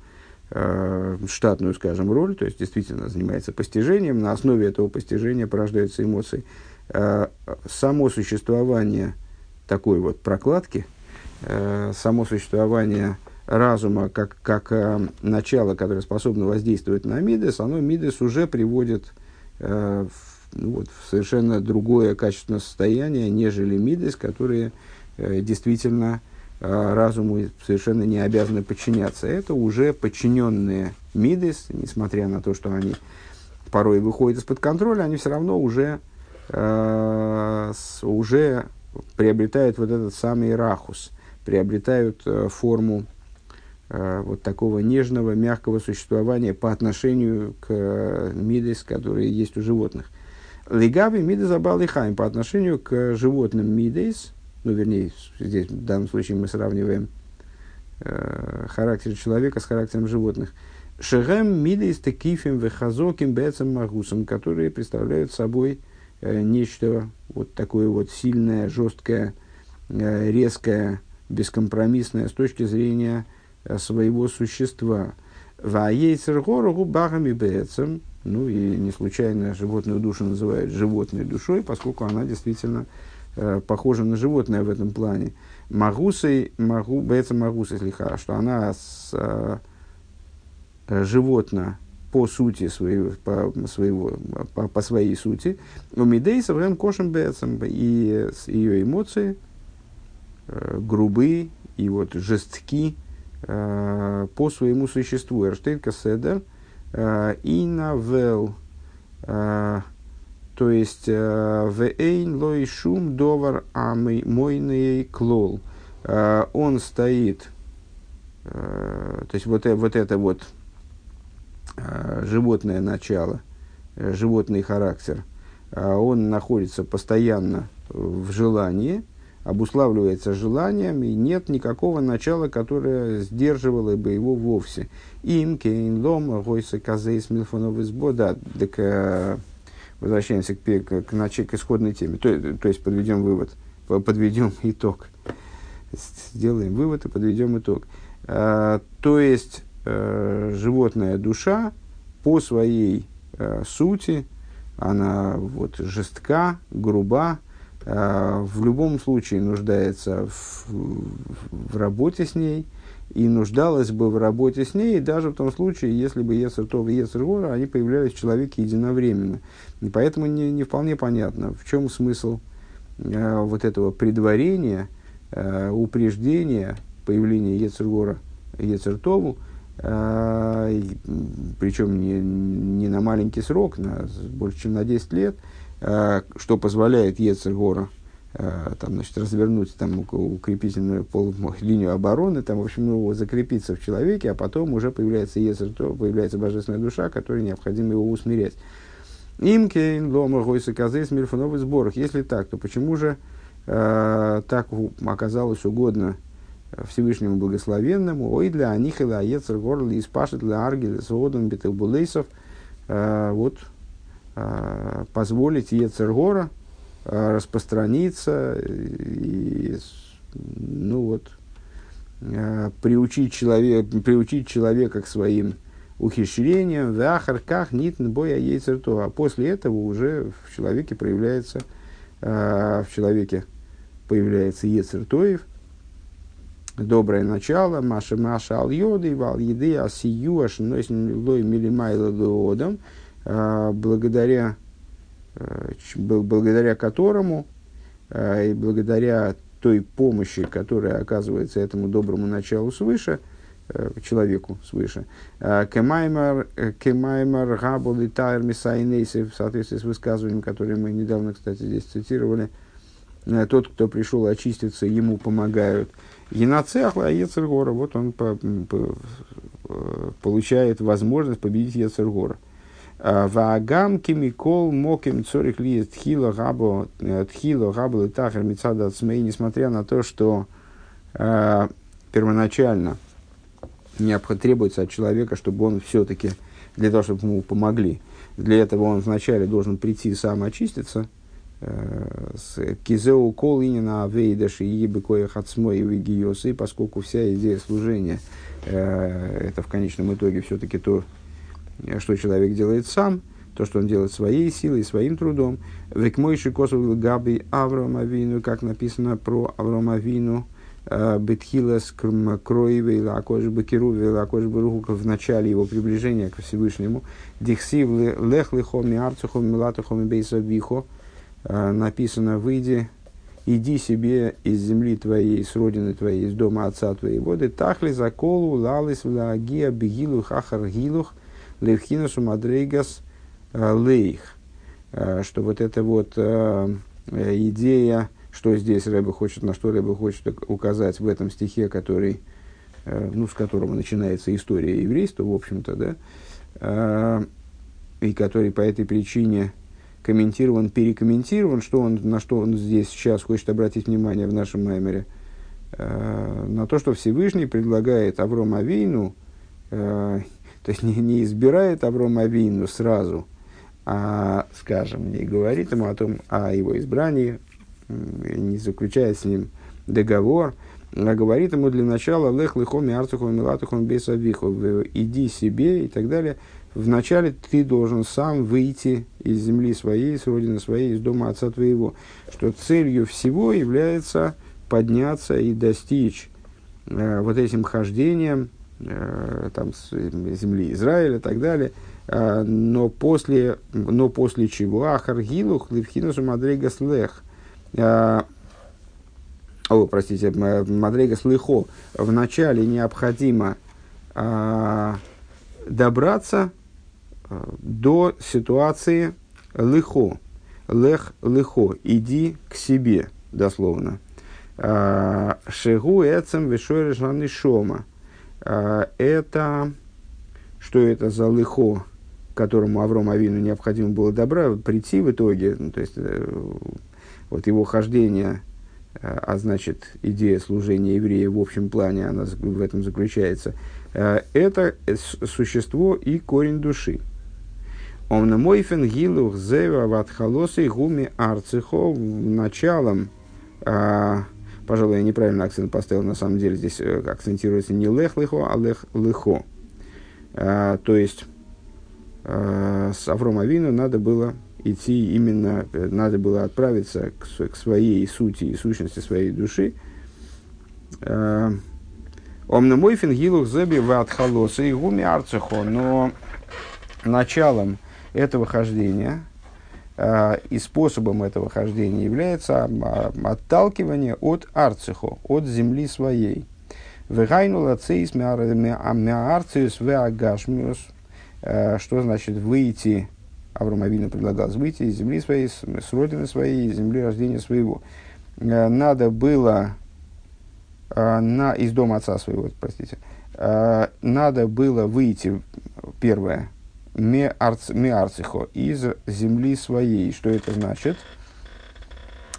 штатную, 1.26 1.74
скажем, 1.74 2.12
роль, 2.12 2.34
то 2.34 2.44
есть 2.44 2.58
действительно 2.58 3.08
занимается 3.08 3.52
постижением, 3.52 4.20
на 4.20 4.32
основе 4.32 4.66
этого 4.68 4.88
постижения 4.88 5.46
порождаются 5.46 6.02
эмоции. 6.02 6.44
Э, 6.90 7.28
само 7.68 8.10
существование 8.10 9.14
такой 9.66 10.00
вот 10.00 10.20
прокладки, 10.20 10.84
э, 11.42 11.92
само 11.94 12.24
существование 12.26 13.16
разума 13.46 14.08
как, 14.08 14.36
как 14.42 14.72
начало, 15.22 15.74
которое 15.74 16.00
способно 16.00 16.46
воздействовать 16.46 17.04
на 17.04 17.20
Мидес, 17.20 17.58
оно 17.60 17.80
Мидес 17.80 18.20
уже 18.20 18.46
приводит 18.46 19.12
в, 19.58 20.10
ну, 20.52 20.70
вот, 20.74 20.88
в 20.88 21.10
совершенно 21.10 21.60
другое 21.60 22.14
качественное 22.14 22.60
состояние, 22.60 23.30
нежели 23.30 23.76
Мидес, 23.76 24.16
которые 24.16 24.72
действительно 25.18 26.20
разуму 26.62 27.48
совершенно 27.66 28.04
не 28.04 28.18
обязаны 28.18 28.62
подчиняться. 28.62 29.26
Это 29.26 29.52
уже 29.52 29.92
подчиненные 29.92 30.94
мидес, 31.12 31.66
несмотря 31.70 32.28
на 32.28 32.40
то, 32.40 32.54
что 32.54 32.72
они 32.72 32.94
порой 33.70 34.00
выходят 34.00 34.38
из-под 34.38 34.60
контроля, 34.60 35.02
они 35.02 35.16
все 35.16 35.30
равно 35.30 35.58
уже, 35.58 35.98
э, 36.50 37.72
уже 38.02 38.66
приобретают 39.16 39.78
вот 39.78 39.90
этот 39.90 40.14
самый 40.14 40.54
рахус, 40.54 41.10
приобретают 41.44 42.22
э, 42.26 42.48
форму 42.48 43.06
э, 43.88 44.22
вот 44.24 44.42
такого 44.42 44.78
нежного, 44.78 45.32
мягкого 45.32 45.80
существования 45.80 46.54
по 46.54 46.70
отношению 46.70 47.54
к 47.60 47.66
э, 47.70 48.32
мидес, 48.34 48.84
которые 48.84 49.36
есть 49.36 49.56
у 49.56 49.62
животных. 49.62 50.10
Легави 50.70 51.22
мидес 51.22 51.50
абалихайм 51.50 52.14
по 52.14 52.24
отношению 52.24 52.78
к 52.78 53.16
животным 53.16 53.68
мидес– 53.68 54.32
ну, 54.64 54.72
вернее, 54.72 55.10
здесь 55.40 55.68
в 55.68 55.84
данном 55.84 56.08
случае 56.08 56.36
мы 56.36 56.46
сравниваем 56.46 57.08
э, 58.00 58.66
характер 58.68 59.16
человека 59.16 59.60
с 59.60 59.64
характером 59.64 60.06
животных. 60.06 60.52
Шерем 61.00 61.58
мидейс 61.58 61.98
текифим 61.98 62.58
вехазоким 62.58 63.32
бецем 63.32 63.74
магусом, 63.74 64.24
которые 64.24 64.70
представляют 64.70 65.32
собой 65.32 65.80
э, 66.20 66.40
нечто 66.42 67.08
вот 67.28 67.54
такое 67.54 67.88
вот 67.88 68.10
сильное, 68.10 68.68
жесткое, 68.68 69.34
э, 69.88 70.30
резкое, 70.30 71.00
бескомпромиссное 71.28 72.28
с 72.28 72.32
точки 72.32 72.64
зрения 72.64 73.26
э, 73.64 73.78
своего 73.78 74.28
существа. 74.28 75.14
Ваейцергору 75.60 76.84
багами 76.84 77.32
бецем, 77.32 78.00
ну 78.22 78.48
и 78.48 78.54
не 78.54 78.92
случайно 78.92 79.54
животную 79.54 79.98
душу 79.98 80.24
называют 80.24 80.70
животной 80.70 81.24
душой, 81.24 81.64
поскольку 81.64 82.04
она 82.04 82.24
действительно 82.24 82.80
э, 82.80 83.11
похожа 83.66 84.04
на 84.04 84.16
животное 84.16 84.62
в 84.62 84.70
этом 84.70 84.90
плане. 84.90 85.32
Магусой, 85.70 86.52
магу, 86.58 87.00
боится 87.00 87.34
магуса 87.34 87.78
слиха, 87.78 88.16
что 88.18 88.34
она 88.34 88.74
с, 88.74 89.10
э, 89.12 89.58
животно 91.04 91.78
по 92.12 92.26
сути 92.26 92.68
своего, 92.68 93.12
по, 93.24 93.52
своего, 93.66 94.12
по, 94.54 94.68
по 94.68 94.82
своей 94.82 95.16
сути, 95.16 95.58
у 95.94 96.04
Мидей 96.04 96.42
соврем 96.42 96.76
кошем 96.76 97.10
бецем, 97.10 97.58
и 97.64 98.28
ее 98.46 98.82
эмоции 98.82 99.36
э, 100.48 100.78
грубые 100.78 101.48
и 101.78 101.88
вот 101.88 102.12
жестки 102.12 102.96
э, 103.42 104.26
по 104.34 104.50
своему 104.50 104.86
существу. 104.88 105.46
Эрштейнка 105.46 105.90
седер 105.90 106.42
э, 106.92 107.36
и 107.42 107.64
навел 107.64 108.54
э, 109.22 109.80
то 110.62 110.70
есть, 110.70 111.08
э, 111.08 111.66
в 111.68 111.82
эйн 111.98 112.40
лой 112.40 112.66
шум 112.66 113.16
довар 113.16 113.64
амый 113.72 114.22
мойный 114.24 115.02
клол. 115.02 115.58
Э, 116.04 116.44
он 116.52 116.78
стоит, 116.78 117.48
э, 118.44 119.24
то 119.28 119.34
есть, 119.34 119.46
вот, 119.46 119.64
вот 119.64 119.96
это 119.96 120.18
вот 120.18 120.44
животное 122.22 122.80
начало, 122.80 123.40
животный 123.96 124.62
характер, 124.62 125.24
он 125.74 126.30
находится 126.30 126.84
постоянно 126.84 127.68
в 127.88 128.30
желании, 128.30 129.02
обуславливается 129.42 130.32
желанием, 130.32 131.02
и 131.02 131.12
нет 131.14 131.48
никакого 131.48 132.00
начала, 132.00 132.46
которое 132.46 133.22
сдерживало 133.22 133.96
бы 133.96 134.12
его 134.12 134.36
вовсе. 134.36 134.88
Им 135.24 135.58
кейн 135.58 136.06
лом 136.06 136.40
гойса 136.42 136.78
казейс 136.78 137.30
милфонов 137.30 137.78
избода. 137.78 138.38
Так 138.60 138.78
возвращаемся 140.02 140.56
к, 140.56 140.62
к, 140.62 141.02
к, 141.02 141.46
к 141.46 141.54
исходной 141.54 141.94
теме. 141.94 142.18
То, 142.18 142.56
то 142.56 142.68
есть 142.68 142.82
подведем 142.82 143.22
вывод, 143.22 143.50
подведем 143.86 144.52
итог. 144.62 145.08
Сделаем 146.32 146.74
вывод 146.74 147.04
и 147.04 147.08
подведем 147.08 147.58
итог. 147.58 147.86
А, 148.24 148.80
то 149.00 149.20
есть 149.20 149.62
а, 149.84 150.52
животная 150.54 151.18
душа 151.18 151.72
по 152.24 152.40
своей 152.40 153.06
а, 153.38 153.62
сути, 153.64 154.26
она 154.76 155.36
вот 155.36 155.76
жестка, 155.76 156.58
груба, 156.70 157.38
а, 157.84 158.42
в 158.42 158.64
любом 158.64 158.98
случае 158.98 159.40
нуждается 159.40 160.26
в, 160.26 160.68
в, 160.68 161.72
в 161.72 161.76
работе 161.76 162.26
с 162.26 162.34
ней– 162.34 162.66
и 163.14 163.28
нуждалась 163.28 163.90
бы 163.90 164.10
в 164.10 164.16
работе 164.16 164.64
с 164.64 164.74
ней, 164.74 164.98
даже 165.00 165.30
в 165.30 165.34
том 165.34 165.52
случае, 165.52 165.98
если 165.98 166.22
бы 166.22 166.34
Ецер 166.34 166.66
Това 166.66 166.90
и 166.90 166.94
Ецер 166.94 167.24
Гора, 167.24 167.52
они 167.52 167.66
появлялись 167.66 168.12
в 168.12 168.18
человеке 168.18 168.62
единовременно. 168.62 169.40
И 169.80 169.90
поэтому 169.90 170.26
не, 170.26 170.50
не 170.50 170.64
вполне 170.64 170.96
понятно, 170.96 171.52
в 171.52 171.68
чем 171.68 171.90
смысл 171.90 172.40
э, 172.98 173.40
вот 173.40 173.64
этого 173.64 173.90
предварения, 173.90 174.88
э, 175.30 175.70
упреждения 175.70 176.76
появления 177.04 177.56
Ецер 177.58 177.86
Гора 177.86 178.16
Ецер 178.58 178.98
Тову, 178.98 179.36
э, 179.78 180.82
причем 181.60 182.00
не, 182.00 182.18
не 182.18 182.88
на 182.88 183.02
маленький 183.02 183.42
срок, 183.42 183.76
на 183.76 184.08
больше 184.30 184.62
чем 184.62 184.72
на 184.72 184.84
10 184.84 185.12
лет, 185.12 185.36
э, 185.82 186.22
что 186.36 186.56
позволяет 186.56 187.18
Ецер 187.18 187.52
Гора 187.52 187.88
там, 188.32 188.94
значит, 188.94 189.16
развернуть 189.18 189.74
там, 189.76 190.06
укрепительную 190.10 191.04
пол, 191.04 191.34
линию 191.60 191.92
обороны, 191.92 192.42
там, 192.42 192.58
в 192.58 192.64
общем, 192.64 192.86
ну, 192.86 193.12
закрепиться 193.12 193.76
в 193.76 193.84
человеке, 193.84 194.30
а 194.30 194.34
потом 194.34 194.72
уже 194.72 194.90
появляется 194.90 195.38
Ецер, 195.40 195.70
то 195.70 195.92
появляется 195.92 196.38
божественная 196.38 196.80
душа, 196.80 197.10
которой 197.10 197.42
необходимо 197.42 197.92
его 197.92 198.10
усмирять. 198.10 198.54
Имкейн, 199.38 200.14
лома, 200.14 200.42
гойса, 200.42 200.72
казы, 200.72 201.04
смирфоновый 201.04 201.58
сборах. 201.58 201.96
Если 201.96 202.22
так, 202.22 202.48
то 202.48 202.56
почему 202.56 202.96
же 202.96 203.16
э, 203.66 204.42
так 204.46 204.68
оказалось 205.04 205.64
угодно 205.64 206.16
Всевышнему 206.88 207.36
Благословенному, 207.36 208.32
ой 208.32 208.48
для 208.48 208.70
Анихила, 208.70 209.22
Ецер, 209.22 209.58
Горли, 209.58 209.98
Испашет, 209.98 210.40
для 210.40 210.66
Аргеля, 210.66 211.02
Содом, 211.02 211.48
Бетелбулейсов, 211.48 212.26
э, 212.88 213.30
вот, 213.32 213.58
э, 214.36 215.04
позволить 215.12 215.72
Ецергора 215.72 216.44
э, 216.44 216.61
распространиться 217.04 218.58
и, 218.60 219.76
ну 220.34 221.02
вот, 221.02 221.30
э, 222.20 222.70
приучить, 222.80 223.32
человек, 223.32 223.86
приучить 224.04 224.46
человека 224.46 225.02
к 225.02 225.06
своим 225.06 225.54
ухищрениям, 225.98 226.92
в 226.92 227.00
ахарках 227.00 227.72
нитн 227.72 228.08
боя 228.08 228.36
ейцерту. 228.36 229.00
А 229.00 229.10
после 229.10 229.48
этого 229.50 229.74
уже 229.74 230.32
в 230.44 230.54
человеке 230.54 230.94
проявляется, 230.94 231.60
э, 232.20 232.84
в 232.88 232.94
человеке 232.94 233.44
появляется 234.08 234.66
ецертоев, 234.66 235.42
доброе 236.76 237.24
начало, 237.24 237.80
Маша 237.80 238.16
Маша 238.16 238.56
Ал 238.56 238.70
Йоды, 238.70 239.14
Вал 239.16 239.38
Еды, 239.38 239.76
Асию, 239.76 240.40
Ашнойсин 240.40 241.24
Лой 241.24 241.42
Милимайла 241.42 242.10
Леодом, 242.10 242.78
благодаря, 243.24 244.50
э, 244.50 244.61
благодаря 245.96 246.74
которому 246.74 247.46
э, 248.10 248.50
и 248.50 248.54
благодаря 248.54 249.34
той 249.60 249.80
помощи, 249.80 250.44
которая 250.44 251.00
оказывается 251.00 251.60
этому 251.60 251.88
доброму 251.88 252.26
началу 252.26 252.70
свыше, 252.72 253.20
э, 253.68 253.90
человеку 254.02 254.58
свыше. 254.64 255.06
Кемаймар, 255.38 256.48
кемаймар, 256.78 257.58
габл 257.58 258.00
и 258.00 258.08
тайр 258.08 258.42
мисайнейсы, 258.42 259.24
в 259.24 259.34
соответствии 259.34 259.78
с 259.78 259.84
высказыванием, 259.84 260.42
которое 260.42 260.76
мы 260.76 260.92
недавно, 260.92 261.32
кстати, 261.32 261.62
здесь 261.62 261.84
цитировали, 261.84 262.50
тот, 263.48 263.68
кто 263.68 263.86
пришел 263.86 264.26
очиститься, 264.26 264.86
ему 264.86 265.16
помогают– 265.16 265.88
Енацехла 266.34 267.10
Ецергора, 267.12 267.72
вот 267.72 267.94
он 267.94 268.12
по, 268.12 268.36
по, 268.68 268.96
получает 270.22 270.80
возможность 270.80 271.40
победить 271.40 271.74
Ецергора. 271.74 272.38
Ваагам 273.02 273.98
кимикол 273.98 274.70
моким 274.70 275.24
цорих 275.24 275.58
ли 275.58 275.84
тхило 275.84 276.32
габо 276.32 276.88
э, 277.00 277.24
тхило 277.24 277.72
габо 277.72 278.08
тахер 278.08 278.42
мецада 278.44 278.90
цмей, 278.90 279.22
несмотря 279.22 279.70
на 279.70 279.82
то, 279.84 280.02
что 280.02 280.46
э, 281.14 281.68
первоначально 282.12 282.96
необходимо 283.98 284.42
требуется 284.42 284.82
от 284.82 284.90
человека, 284.90 285.34
чтобы 285.34 285.66
он 285.66 285.80
все-таки 285.80 286.30
для 286.76 286.90
того, 286.90 287.02
чтобы 287.02 287.26
ему 287.26 287.42
помогли, 287.42 288.00
для 288.36 288.60
этого 288.60 288.84
он 288.84 289.00
вначале 289.00 289.46
должен 289.46 289.78
прийти 289.78 290.14
сам 290.14 290.42
очиститься, 290.42 291.08
с 292.34 292.58
кизеу 292.84 293.30
кол 293.32 293.62
инина 293.62 294.04
авейдаши 294.04 294.64
и 294.64 294.86
бекоя 294.86 295.28
хацмой 295.28 295.78
и 295.78 296.52
поскольку 296.52 297.00
вся 297.02 297.32
идея 297.34 297.58
служения 297.58 298.18
э, 298.66 299.48
это 299.48 299.62
в 299.62 299.68
конечном 299.68 300.12
итоге 300.14 300.40
все-таки 300.40 300.78
то, 300.78 301.04
что 301.98 302.16
человек 302.16 302.54
делает 302.54 302.86
сам, 302.86 303.22
то, 303.54 303.64
что 303.64 303.80
он 303.80 303.86
делает 303.86 304.12
своей 304.12 304.50
силой, 304.50 304.84
своим 304.84 305.16
трудом. 305.16 305.58
Век 305.94 306.18
мой 306.18 306.36
шикосов 306.36 306.98
габи 306.98 307.44
Авраам 307.50 308.42
как 308.42 308.62
написано 308.62 309.16
про 309.16 309.54
Авраам 309.56 309.90
Авину, 309.90 310.46
э, 310.86 311.18
Бетхилас 311.18 311.92
Кроеве, 311.92 313.02
Лакош 313.02 313.44
Бакируве, 313.44 314.10
Лакош 314.10 314.44
Баруху 314.44 314.94
в 314.94 315.06
начале 315.06 315.50
его 315.50 315.66
приближения 315.66 316.30
к 316.30 316.40
Всевышнему. 316.42 317.02
Дихсив 317.40 317.88
Лех 318.20 318.52
Лихо 318.52 318.80
Миарцухо 318.80 319.38
Милатухо 319.38 319.94
Мибейса 319.94 320.38
Вихо. 320.38 320.84
Э, 321.44 321.72
написано 321.72 322.38
«Выйди, 322.38 322.88
иди 323.46 323.78
себе 323.78 324.36
из 324.44 324.60
земли 324.60 324.96
твоей, 324.96 325.44
с 325.44 325.56
родины 325.56 325.94
твоей, 325.94 326.26
из 326.26 326.34
дома 326.34 326.66
отца 326.66 326.94
твоего, 326.94 327.36
тахли 327.36 327.90
заколу 327.90 328.56
лалис 328.56 329.04
влагия 329.04 329.70
бегилу 329.70 330.22
хахар 330.22 330.66
гилух 331.62 331.80
левхинусу 331.80 332.20
мадрейгас 332.20 333.02
э, 333.52 333.72
лейх». 333.72 334.36
Э, 334.92 335.22
что 335.22 335.42
вот 335.42 335.60
эта 335.60 335.82
вот 335.82 336.18
идея, 337.10 338.10
что 338.30 338.56
здесь 338.56 338.86
Рэбе 338.86 339.12
хочет, 339.12 339.42
на 339.42 339.54
что 339.54 339.72
Рэбе 339.72 339.94
хочет 339.94 340.26
указать 340.48 341.00
в 341.00 341.08
этом 341.08 341.30
стихе, 341.30 341.68
который, 341.68 342.20
ну, 342.86 343.26
с 343.26 343.32
которого 343.32 343.74
начинается 343.74 344.32
история 344.34 344.80
еврейства, 344.80 345.24
в 345.24 345.34
общем-то, 345.34 345.96
да, 346.60 347.26
и 348.00 348.12
который 348.14 348.52
по 348.52 348.60
этой 348.60 348.84
причине 348.84 349.52
комментирован, 350.02 350.68
перекомментирован, 350.70 351.62
что 351.62 351.80
он, 351.80 351.98
на 352.02 352.20
что 352.20 352.38
он 352.38 352.56
здесь 352.56 352.88
сейчас 352.88 353.22
хочет 353.22 353.48
обратить 353.48 353.86
внимание 353.86 354.26
в 354.26 354.34
нашем 354.34 354.64
маймере, 354.64 355.06
э, 355.72 356.46
на 356.48 356.66
то, 356.66 356.78
что 356.78 356.92
Всевышний 356.92 357.46
предлагает 357.46 358.20
Авром 358.20 358.54
Авейну, 358.54 359.14
э, 359.70 360.20
то 360.64 360.70
есть 360.70 360.82
не, 360.82 360.94
не 360.96 361.22
избирает 361.22 361.84
Авром 361.84 362.18
Авейну 362.18 362.66
сразу, 362.66 363.26
а, 363.84 364.46
скажем, 364.54 365.10
не 365.10 365.24
говорит 365.24 365.72
ему 365.72 365.86
о 365.86 365.94
том, 365.94 366.20
о 366.28 366.54
его 366.54 366.78
избрании, 366.78 367.38
не 367.88 368.56
заключает 368.58 369.18
с 369.18 369.24
ним 369.24 369.50
договор, 369.86 370.54
а 370.94 371.14
говорит 371.14 371.52
ему 371.52 371.70
для 371.70 371.82
начала 371.82 372.36
«Лех 372.36 372.56
лихом 372.56 372.88
и 372.88 372.92
арцухом 372.92 373.34
милатухом 373.34 373.86
бесавиху» 373.86 374.82
«Иди 374.94 375.28
себе» 375.28 375.84
и 375.84 375.88
так 375.88 376.08
далее– 376.08 376.36
вначале 376.74 377.34
ты 377.50 377.64
должен 377.64 378.04
сам 378.04 378.44
выйти 378.44 379.06
из 379.20 379.40
земли 379.40 379.74
своей, 379.74 380.18
с 380.18 380.26
родины 380.26 380.58
своей, 380.60 380.94
из 380.94 381.00
дома 381.00 381.28
отца 381.28 381.50
твоего, 381.50 381.94
что 382.32 382.52
целью 382.52 383.06
всего 383.06 383.52
является 383.52 384.36
подняться 384.68 385.36
и 385.36 385.52
достичь 385.52 386.30
э, 386.86 387.20
вот 387.20 387.36
этим 387.36 387.62
хождением 387.62 388.50
там, 389.54 389.72
с 389.72 389.90
земли 389.90 390.72
Израиля 390.72 391.16
и 391.16 391.20
так 391.20 391.40
далее, 391.40 391.72
э, 392.08 392.42
но, 392.42 392.88
после, 392.88 393.58
но 393.72 394.08
после 394.08 394.48
чего 394.48 394.84
Ахар 394.84 395.20
Гилух 395.20 395.70
Левхинусу 395.70 396.22
Мадрейгас 396.22 396.80
Лех 396.80 397.22
э, 397.74 398.22
о, 399.68 399.86
простите, 399.86 400.30
Мадрейгас 400.30 401.24
Лехо, 401.24 401.64
вначале 401.94 402.66
необходимо 402.66 403.56
э, 404.14 404.94
добраться 405.68 406.50
до 407.58 408.14
ситуации 408.20 409.14
лихо, 409.54 410.18
лех 410.68 411.14
лихо, 411.22 411.74
иди 411.82 412.36
к 412.48 412.54
себе, 412.54 413.08
дословно. 413.30 413.98
А, 414.58 415.38
Шегу 415.48 416.04
эцем 416.04 416.48
вишой 416.48 416.94
шома. 417.28 417.84
А, 418.44 418.88
это, 418.98 419.72
что 420.58 420.80
это 420.80 421.10
за 421.10 421.30
лихо, 421.30 421.84
которому 422.34 422.80
Авром 422.80 423.10
Авину 423.10 423.38
необходимо 423.40 423.90
было 423.90 424.12
добра, 424.12 424.56
прийти 424.56 425.00
в 425.00 425.10
итоге, 425.10 425.56
ну, 425.58 425.70
то 425.70 425.80
есть 425.80 425.94
э, 425.96 426.26
вот 427.30 427.46
его 427.46 427.64
хождение, 427.64 428.42
а, 429.00 429.18
а 429.22 429.38
значит 429.38 429.92
идея 430.02 430.38
служения 430.38 430.96
еврея 430.96 431.30
в 431.30 431.38
общем 431.38 431.68
плане, 431.68 432.06
она 432.06 432.24
в 432.24 432.60
этом 432.60 432.82
заключается, 432.82 433.54
это 433.92 434.74
существо 435.26 435.94
и 435.94 436.18
корень 436.18 436.60
души. 436.60 437.00
Омна 438.08 438.36
мойфен 438.36 438.84
гилух 438.86 439.36
зева 439.36 439.86
ватхалосы 439.86 440.68
гуми 440.68 441.10
арцихо 441.16 441.94
началом, 441.94 443.08
а, 443.62 444.24
пожалуй, 444.66 444.96
я 444.96 445.02
неправильно 445.02 445.44
акцент 445.44 445.70
поставил, 445.70 446.02
на 446.02 446.14
самом 446.14 446.38
деле 446.38 446.56
здесь 446.56 446.80
э, 446.80 447.00
акцентируется 447.00 447.72
не 447.72 447.86
лех 447.86 448.16
лихо, 448.16 448.48
а 448.50 448.56
лех 448.56 448.84
лихо. 448.94 449.44
А, 450.34 450.78
то 450.78 450.96
есть 450.96 451.24
а, 452.24 452.92
с 452.94 453.08
Авром 453.08 453.38
Авину 453.38 453.72
надо 453.72 453.98
было 453.98 454.34
идти 454.64 455.14
именно, 455.14 455.66
э, 455.72 455.88
надо 455.90 456.18
было 456.18 456.44
отправиться 456.44 457.12
к, 457.18 457.48
к 457.48 457.56
своей 457.56 458.06
сути 458.06 458.44
и 458.44 458.54
сущности 458.54 459.00
своей 459.00 459.30
души. 459.30 459.74
А, 461.00 461.52
Омна 462.48 462.76
мойфен 462.76 463.12
гилух 463.12 463.48
зеби 463.48 463.78
ватхалосы 463.78 464.74
гуми 464.74 465.02
арцихо, 465.02 465.62
но 465.62 466.12
началом 467.04 467.78
этого 468.12 468.46
хождения 468.46 469.24
и 469.98 470.58
способом 470.58 471.22
этого 471.22 471.50
хождения 471.50 472.04
является 472.04 472.64
а, 472.64 473.12
отталкивание 473.24 474.14
от 474.14 474.48
арцихо, 474.54 475.18
от 475.24 475.44
земли 475.44 475.86
своей. 475.86 476.46
Вегайнула 477.08 477.76
цейс 477.76 478.14
меарциус 478.14 479.80
веагашмиус, 479.80 480.78
э, 481.42 481.78
что 481.78 482.00
значит 482.00 482.36
выйти, 482.36 483.08
Авраам 483.52 483.82
Авина 483.82 484.08
предлагалось 484.08 484.54
выйти 484.56 484.84
из 484.84 484.96
земли 484.96 485.20
своей, 485.20 485.48
с, 485.48 485.62
родины 485.92 486.26
своей, 486.26 486.68
из 486.68 486.76
земли 486.76 487.02
рождения 487.02 487.38
своего. 487.38 487.82
надо 488.38 489.10
было 489.10 489.74
на, 490.96 491.52
из 491.52 491.72
дома 491.72 491.96
отца 491.96 492.16
своего, 492.16 492.48
простите, 492.58 492.96
надо 493.36 494.46
было 494.48 494.86
выйти, 494.86 495.42
первое, 496.00 496.48
меарцихо, 496.94 498.48
из 498.54 498.84
земли 499.06 499.56
своей. 499.56 500.12
Что 500.12 500.30
это 500.30 500.52
значит? 500.52 500.96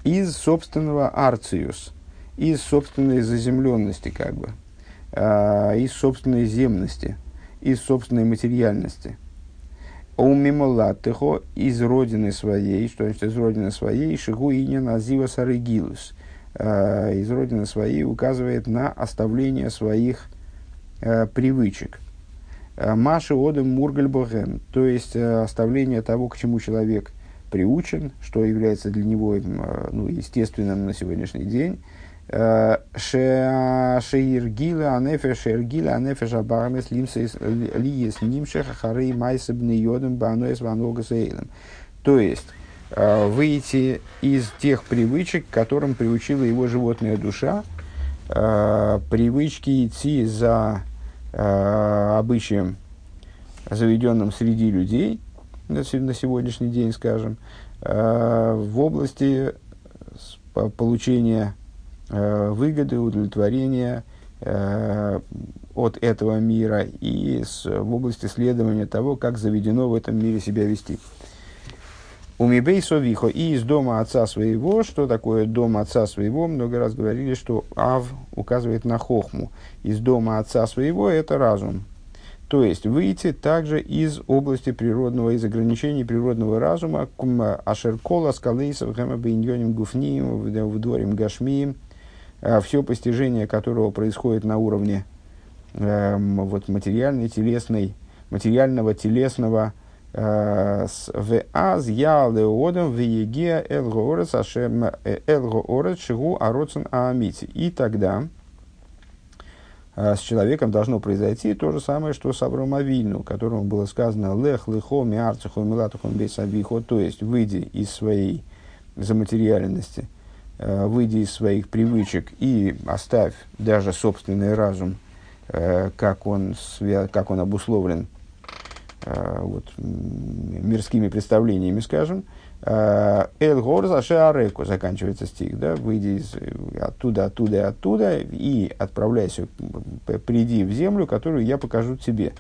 Из 0.03 0.35
собственного 0.35 1.09
арциус, 1.09 1.93
из 2.37 2.61
собственной 2.61 3.21
заземленности, 3.21 4.09
как 4.09 4.35
бы, 4.35 4.49
из 5.15 5.93
собственной 5.93 6.45
земности, 6.45 7.17
из 7.61 7.79
собственной 7.81 8.25
материальности– 8.25 9.17
Умимолатыхо 10.15 11.41
из 11.55 11.81
родины 11.81 12.31
своей, 12.31 12.87
что 12.87 13.03
значит 13.03 13.23
из 13.23 13.35
родины 13.35 13.71
своей, 13.71 14.15
шигу 14.15 14.51
иня 14.51 14.79
назива 14.79 15.25
сарыгилус. 15.25 16.13
Э, 16.53 17.15
из 17.15 17.31
родины 17.31 17.65
своей 17.65 18.03
указывает 18.03 18.67
на 18.67 18.89
оставление 18.89 19.71
своих 19.71 20.27
э, 21.01 21.25
привычек. 21.25 21.99
Э, 22.75 22.95
Маши 22.95 23.35
одем 23.35 23.69
мургальбоген, 23.69 24.61
то 24.71 24.85
есть 24.85 25.15
оставление 25.15 26.01
того, 26.01 26.27
к 26.29 26.37
чему 26.37 26.59
человек 26.59 27.11
приучен, 27.51 28.11
что 28.21 28.43
является 28.43 28.89
для 28.89 29.03
него 29.03 29.35
ну, 29.91 30.07
естественным 30.07 30.87
на 30.87 30.93
сегодняшний 30.93 31.45
день, 31.45 31.79
Шеиргила 32.95 34.01
анефеш 34.95 35.39
шеиргила 35.39 35.95
анефеш 35.95 36.33
абарнес 36.33 36.89
лиес 36.89 38.21
нимшех 38.21 38.65
харей 38.79 39.11
майсабны 39.13 39.73
йодом 39.73 40.15
баноес 40.15 40.61
ванога 40.61 41.03
То 42.01 42.19
есть, 42.19 42.47
выйти 42.95 43.99
из 44.21 44.49
тех 44.57 44.83
привычек, 44.85 45.45
которым 45.51 45.95
приучила 45.95 46.43
его 46.43 46.67
животная 46.67 47.17
душа, 47.17 47.65
привычки 48.29 49.85
идти 49.85 50.25
за 50.25 50.81
обычаем, 51.33 52.77
заведенным 53.69 54.31
среди 54.31 54.69
людей, 54.69 55.19
на 55.67 55.83
сегодняшний 55.83 56.69
день, 56.69 56.91
скажем, 56.91 57.37
в 57.81 58.79
области 58.79 59.53
получения 60.77 61.55
Э, 62.15 62.49
выгоды, 62.51 62.99
удовлетворения 62.99 64.03
э, 64.41 65.19
от 65.73 65.97
этого 66.03 66.37
мира 66.39 66.83
и 66.83 67.43
с, 67.43 67.65
в 67.65 67.95
области 67.95 68.27
исследования 68.27 68.85
того, 68.85 69.15
как 69.15 69.39
заведено 69.39 69.89
в 69.89 69.95
этом 69.95 70.17
мире 70.17 70.39
себя 70.39 70.65
вести. 70.65 70.99
Умибей 72.39 72.81
совихо 72.81 73.27
и 73.27 73.53
из 73.53 73.63
дома 73.63 73.99
отца 73.99 74.25
своего, 74.25 74.83
что 74.83 75.07
такое 75.07 75.45
дом 75.45 75.77
отца 75.77 76.07
своего, 76.07 76.47
много 76.47 76.79
раз 76.79 76.95
говорили, 76.95 77.35
что 77.35 77.63
Ав 77.75 78.11
указывает 78.35 78.85
на 78.85 78.97
хохму. 78.97 79.51
Из 79.83 79.99
дома 79.99 80.39
отца 80.39 80.65
своего 80.65 81.09
это 81.09 81.37
разум. 81.37 81.85
То 82.47 82.63
есть 82.63 82.85
выйти 82.85 83.33
также 83.33 83.79
из 83.81 84.19
области 84.27 84.71
природного, 84.71 85.31
из 85.31 85.43
ограничений 85.43 86.03
природного 86.03 86.59
разума, 86.59 87.07
ашеркола 87.65 88.31
скалейсов 88.31 88.95
гэма 88.95 89.17
бейньоним 89.17 89.73
гуфнием, 89.73 90.39
в 90.39 90.79
дворим 90.79 91.15
гашмием, 91.15 91.75
а 92.41 92.61
все 92.61 92.83
постижение 92.83 93.47
которого 93.47 93.91
происходит 93.91 94.43
на 94.43 94.57
уровне 94.57 95.05
э, 95.73 96.17
вот, 96.17 96.67
материальной, 96.67 97.29
телесной, 97.29 97.93
материального, 98.29 98.93
телесного, 98.93 99.73
в 100.13 101.43
аз 101.53 101.87
я 101.87 102.29
леодом 102.29 102.91
в 102.91 102.99
еге 102.99 103.65
элгоорец 103.67 104.35
ашем 104.35 104.83
э, 104.83 105.19
элгоорец 105.25 105.99
шигу 105.99 106.37
ароцен 106.39 106.87
аамити. 106.91 107.45
И 107.45 107.71
тогда 107.71 108.27
э, 109.95 110.15
с 110.15 110.19
человеком 110.19 110.69
должно 110.69 110.99
произойти 110.99 111.55
то 111.55 111.71
же 111.71 111.79
самое, 111.79 112.13
что 112.13 112.31
с 112.31 112.43
Авромовильну, 112.43 113.23
которому 113.23 113.63
было 113.63 113.87
сказано 113.87 114.39
«Лех 114.39 114.67
лехо 114.67 115.03
миарцехо 115.03 115.61
милатухом 115.61 116.11
бейсабихо», 116.11 116.81
то 116.81 116.99
есть 116.99 117.23
«выйди 117.23 117.69
из 117.73 117.89
своей 117.89 118.43
заматериальности, 118.95 120.07
Э, 120.59 120.85
выйди 120.85 121.17
из 121.17 121.31
своих 121.31 121.67
привычек 121.67 122.31
и 122.39 122.75
оставь 122.85 123.33
даже 123.57 123.91
собственный 123.91 124.53
разум, 124.53 124.97
э, 125.47 125.89
как 125.97 126.27
он, 126.27 126.55
как 127.11 127.31
он 127.31 127.39
обусловлен 127.39 128.01
э, 128.01 128.22
вот, 129.05 129.65
мирскими 129.77 131.09
представлениями, 131.09 131.79
скажем, 131.79 132.23
Эл 132.65 133.61
Горзаше 133.61 134.13
Ареку 134.13 134.63
заканчивается 134.63 135.25
стих, 135.25 135.59
да, 135.59 135.75
выйди 135.75 136.19
из, 136.19 136.35
оттуда, 136.81 137.25
оттуда 137.25 137.55
и 137.57 137.59
оттуда 137.59 138.19
и 138.19 138.71
отправляйся, 138.77 139.47
приди 140.25 140.63
в 140.63 140.71
землю, 140.71 141.05
которую 141.05 141.45
я 141.45 141.57
покажу 141.57 141.97
тебе. 141.97 142.33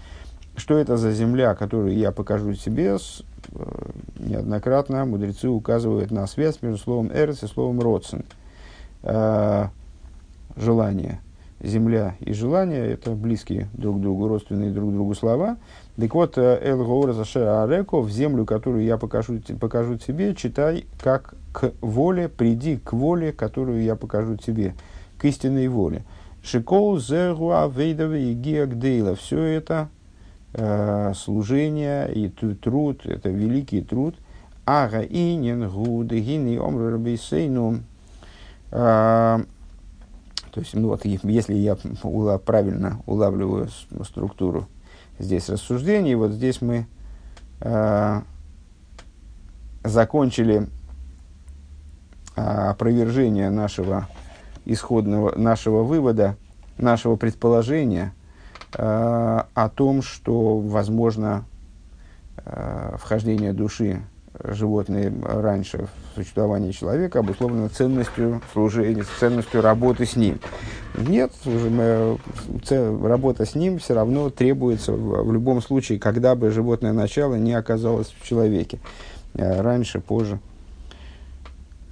Что 0.55 0.77
это 0.77 0.97
за 0.97 1.11
земля, 1.11 1.55
которую 1.55 1.97
я 1.97 2.11
покажу 2.11 2.53
тебе, 2.53 2.97
Э, 3.51 3.89
неоднократно 4.19 5.05
мудрецы 5.05 5.49
указывают 5.49 6.11
на 6.11 6.27
связь 6.27 6.61
между 6.61 6.77
словом 6.77 7.11
«эрц» 7.13 7.43
и 7.43 7.47
словом 7.47 7.79
«родсен». 7.79 8.25
Э, 9.03 9.67
желание. 10.55 11.19
Земля 11.61 12.15
и 12.19 12.33
желание– 12.33 12.87
это 12.93 13.11
близкие 13.11 13.69
друг 13.73 14.01
другу, 14.01 14.27
родственные 14.27 14.71
друг 14.71 14.91
другу 14.91 15.13
слова. 15.15 15.57
Так 15.95 16.15
вот, 16.15 16.39
э, 16.39 16.59
«эл 16.63 16.83
гоура 16.83 17.13
ареко» 17.13 18.01
в 18.01 18.09
землю, 18.09 18.45
которую 18.45 18.83
я 18.83 18.97
покажу, 18.97 19.39
покажу 19.59 19.97
тебе, 19.97 20.33
читай 20.33 20.87
как 20.99 21.35
к 21.51 21.71
воле, 21.81 22.29
приди 22.29 22.77
к 22.77 22.93
воле, 22.93 23.31
которую 23.31 23.83
я 23.83 23.95
покажу 23.95 24.35
тебе, 24.35 24.73
к 25.19 25.25
истинной 25.25 25.67
воле. 25.67 26.03
Шикол 26.43 26.97
зергуа 26.97 27.67
вейдове 27.67 28.31
и 28.31 28.33
геагдейла. 28.33 29.15
Все 29.15 29.43
это 29.43 29.89
э, 30.53 31.13
служение 31.15 32.11
и 32.11 32.27
труд, 32.27 33.05
это 33.05 33.29
великий 33.29 33.81
труд. 33.81 34.15
Ага 34.65 35.03
инин 35.03 35.69
гуды 35.69 36.19
гини 36.21 36.57
омрабисейну. 36.57 37.81
Э, 38.71 39.43
то 40.51 40.59
есть, 40.59 40.73
ну 40.73 40.87
вот, 40.87 41.05
если 41.05 41.53
я 41.53 41.75
правильно 42.45 42.99
улавливаю 43.05 43.69
структуру 44.03 44.67
здесь 45.19 45.49
рассуждений, 45.49 46.15
вот 46.15 46.31
здесь 46.31 46.61
мы 46.61 46.87
э, 47.61 48.21
закончили 49.83 50.67
э, 52.35 52.41
опровержение 52.41 53.49
нашего 53.49 54.07
исходного, 54.65 55.37
нашего 55.37 55.83
вывода, 55.83 56.37
нашего 56.77 57.15
предположения– 57.15 58.13
Э, 58.75 59.43
о 59.53 59.69
том, 59.69 60.01
что 60.01 60.57
возможно 60.59 61.45
э, 62.37 62.95
вхождение 62.97 63.53
души 63.53 64.01
животные 64.43 65.13
раньше 65.23 65.87
в 66.11 66.15
существовании 66.15 66.71
человека 66.71 67.19
обусловлено 67.19 67.69
ценностью 67.69 68.41
служения, 68.51 69.05
ценностью 69.19 69.61
работы 69.61 70.05
с 70.05 70.15
ним. 70.15 70.39
Нет, 70.97 71.31
уже 71.45 72.17
работа 73.01 73.45
с 73.45 73.55
ним 73.55 73.79
все 73.79 73.93
равно 73.93 74.29
требуется 74.29 74.93
в, 74.93 75.31
любом 75.31 75.61
случае, 75.61 75.99
когда 75.99 76.35
бы 76.35 76.51
животное 76.51 76.93
начало 76.93 77.35
не 77.35 77.53
оказалось 77.53 78.13
в 78.19 78.27
человеке. 78.27 78.79
Э, 79.33 79.61
раньше, 79.61 79.99
позже. 79.99 80.39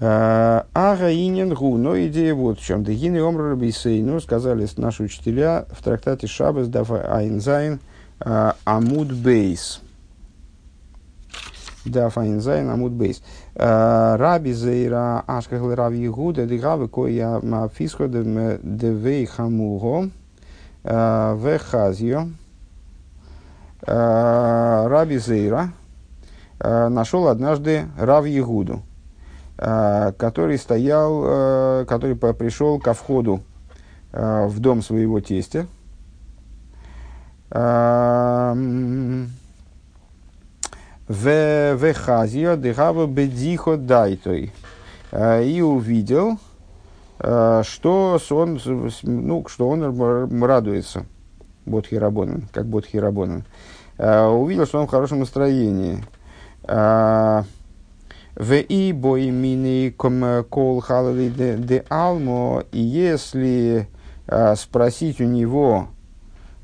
Ага 0.04 1.14
инин 1.14 1.54
гу, 1.54 1.78
но 1.78 1.96
идея 2.08 2.34
вот 2.34 2.60
в 2.60 2.66
чем. 2.66 2.84
Дегины 2.84 3.22
омру 3.22 3.56
ну, 3.56 4.20
сказали 4.20 4.68
наши 4.78 5.04
учителя 5.04 5.66
в 5.70 5.84
трактате 5.84 6.26
Шабас 6.26 6.68
дафа 6.68 7.16
айнзайн 7.16 7.80
амуд 8.20 9.12
бейс. 9.12 9.82
Дафа 11.86 12.22
айнзайн 12.22 12.70
амуд 12.70 12.92
бейс. 12.94 13.22
Раби 13.56 14.54
зейра 14.54 15.24
ашкахл 15.28 15.74
раби 15.74 16.04
Егуда, 16.04 16.46
дегавы 16.46 16.88
коя 16.88 17.42
фисхо 17.74 18.08
девей 18.08 19.26
хамуго, 19.26 20.10
вехазио. 20.84 22.28
Раби 23.86 25.18
зейра 25.18 25.72
нашел 26.60 27.28
однажды 27.28 27.86
Рав 27.98 28.26
Егуду 28.26 28.84
Э, 29.64 30.12
который 30.18 30.58
стоял, 30.58 31.24
э, 31.24 31.86
который 31.88 32.16
пришел 32.16 32.80
ко 32.80 32.96
входу 32.96 33.42
э, 34.12 34.48
в 34.48 34.60
дом 34.60 34.82
своего 34.82 35.20
тестя. 35.20 35.68
Вехазио 41.12 42.56
дыхава 42.56 43.06
бедихо 43.08 43.76
дайтой. 43.78 44.54
И 45.14 45.62
увидел, 45.62 46.38
что 47.20 48.20
он, 48.30 48.60
ну, 49.04 49.46
что 49.48 49.70
он 49.70 50.44
радуется. 50.44 51.06
Бодхи 51.66 51.96
Рабонан, 51.96 52.48
как 52.54 52.66
Бодхи 52.66 52.98
Рабонан. 52.98 53.44
Увидел, 53.98 54.66
что 54.66 54.80
он 54.80 54.88
в 54.88 54.90
хорошем 54.90 55.20
настроении. 55.20 56.04
В 56.64 57.46
и 58.56 58.94
бой 58.94 59.30
мини 59.30 59.90
кол 59.90 60.80
халали 60.80 61.30
де 61.30 61.84
алмо, 61.90 62.64
и 62.72 62.80
если 62.80 63.90
спросить 64.56 65.20
у 65.20 65.26
него, 65.26 65.88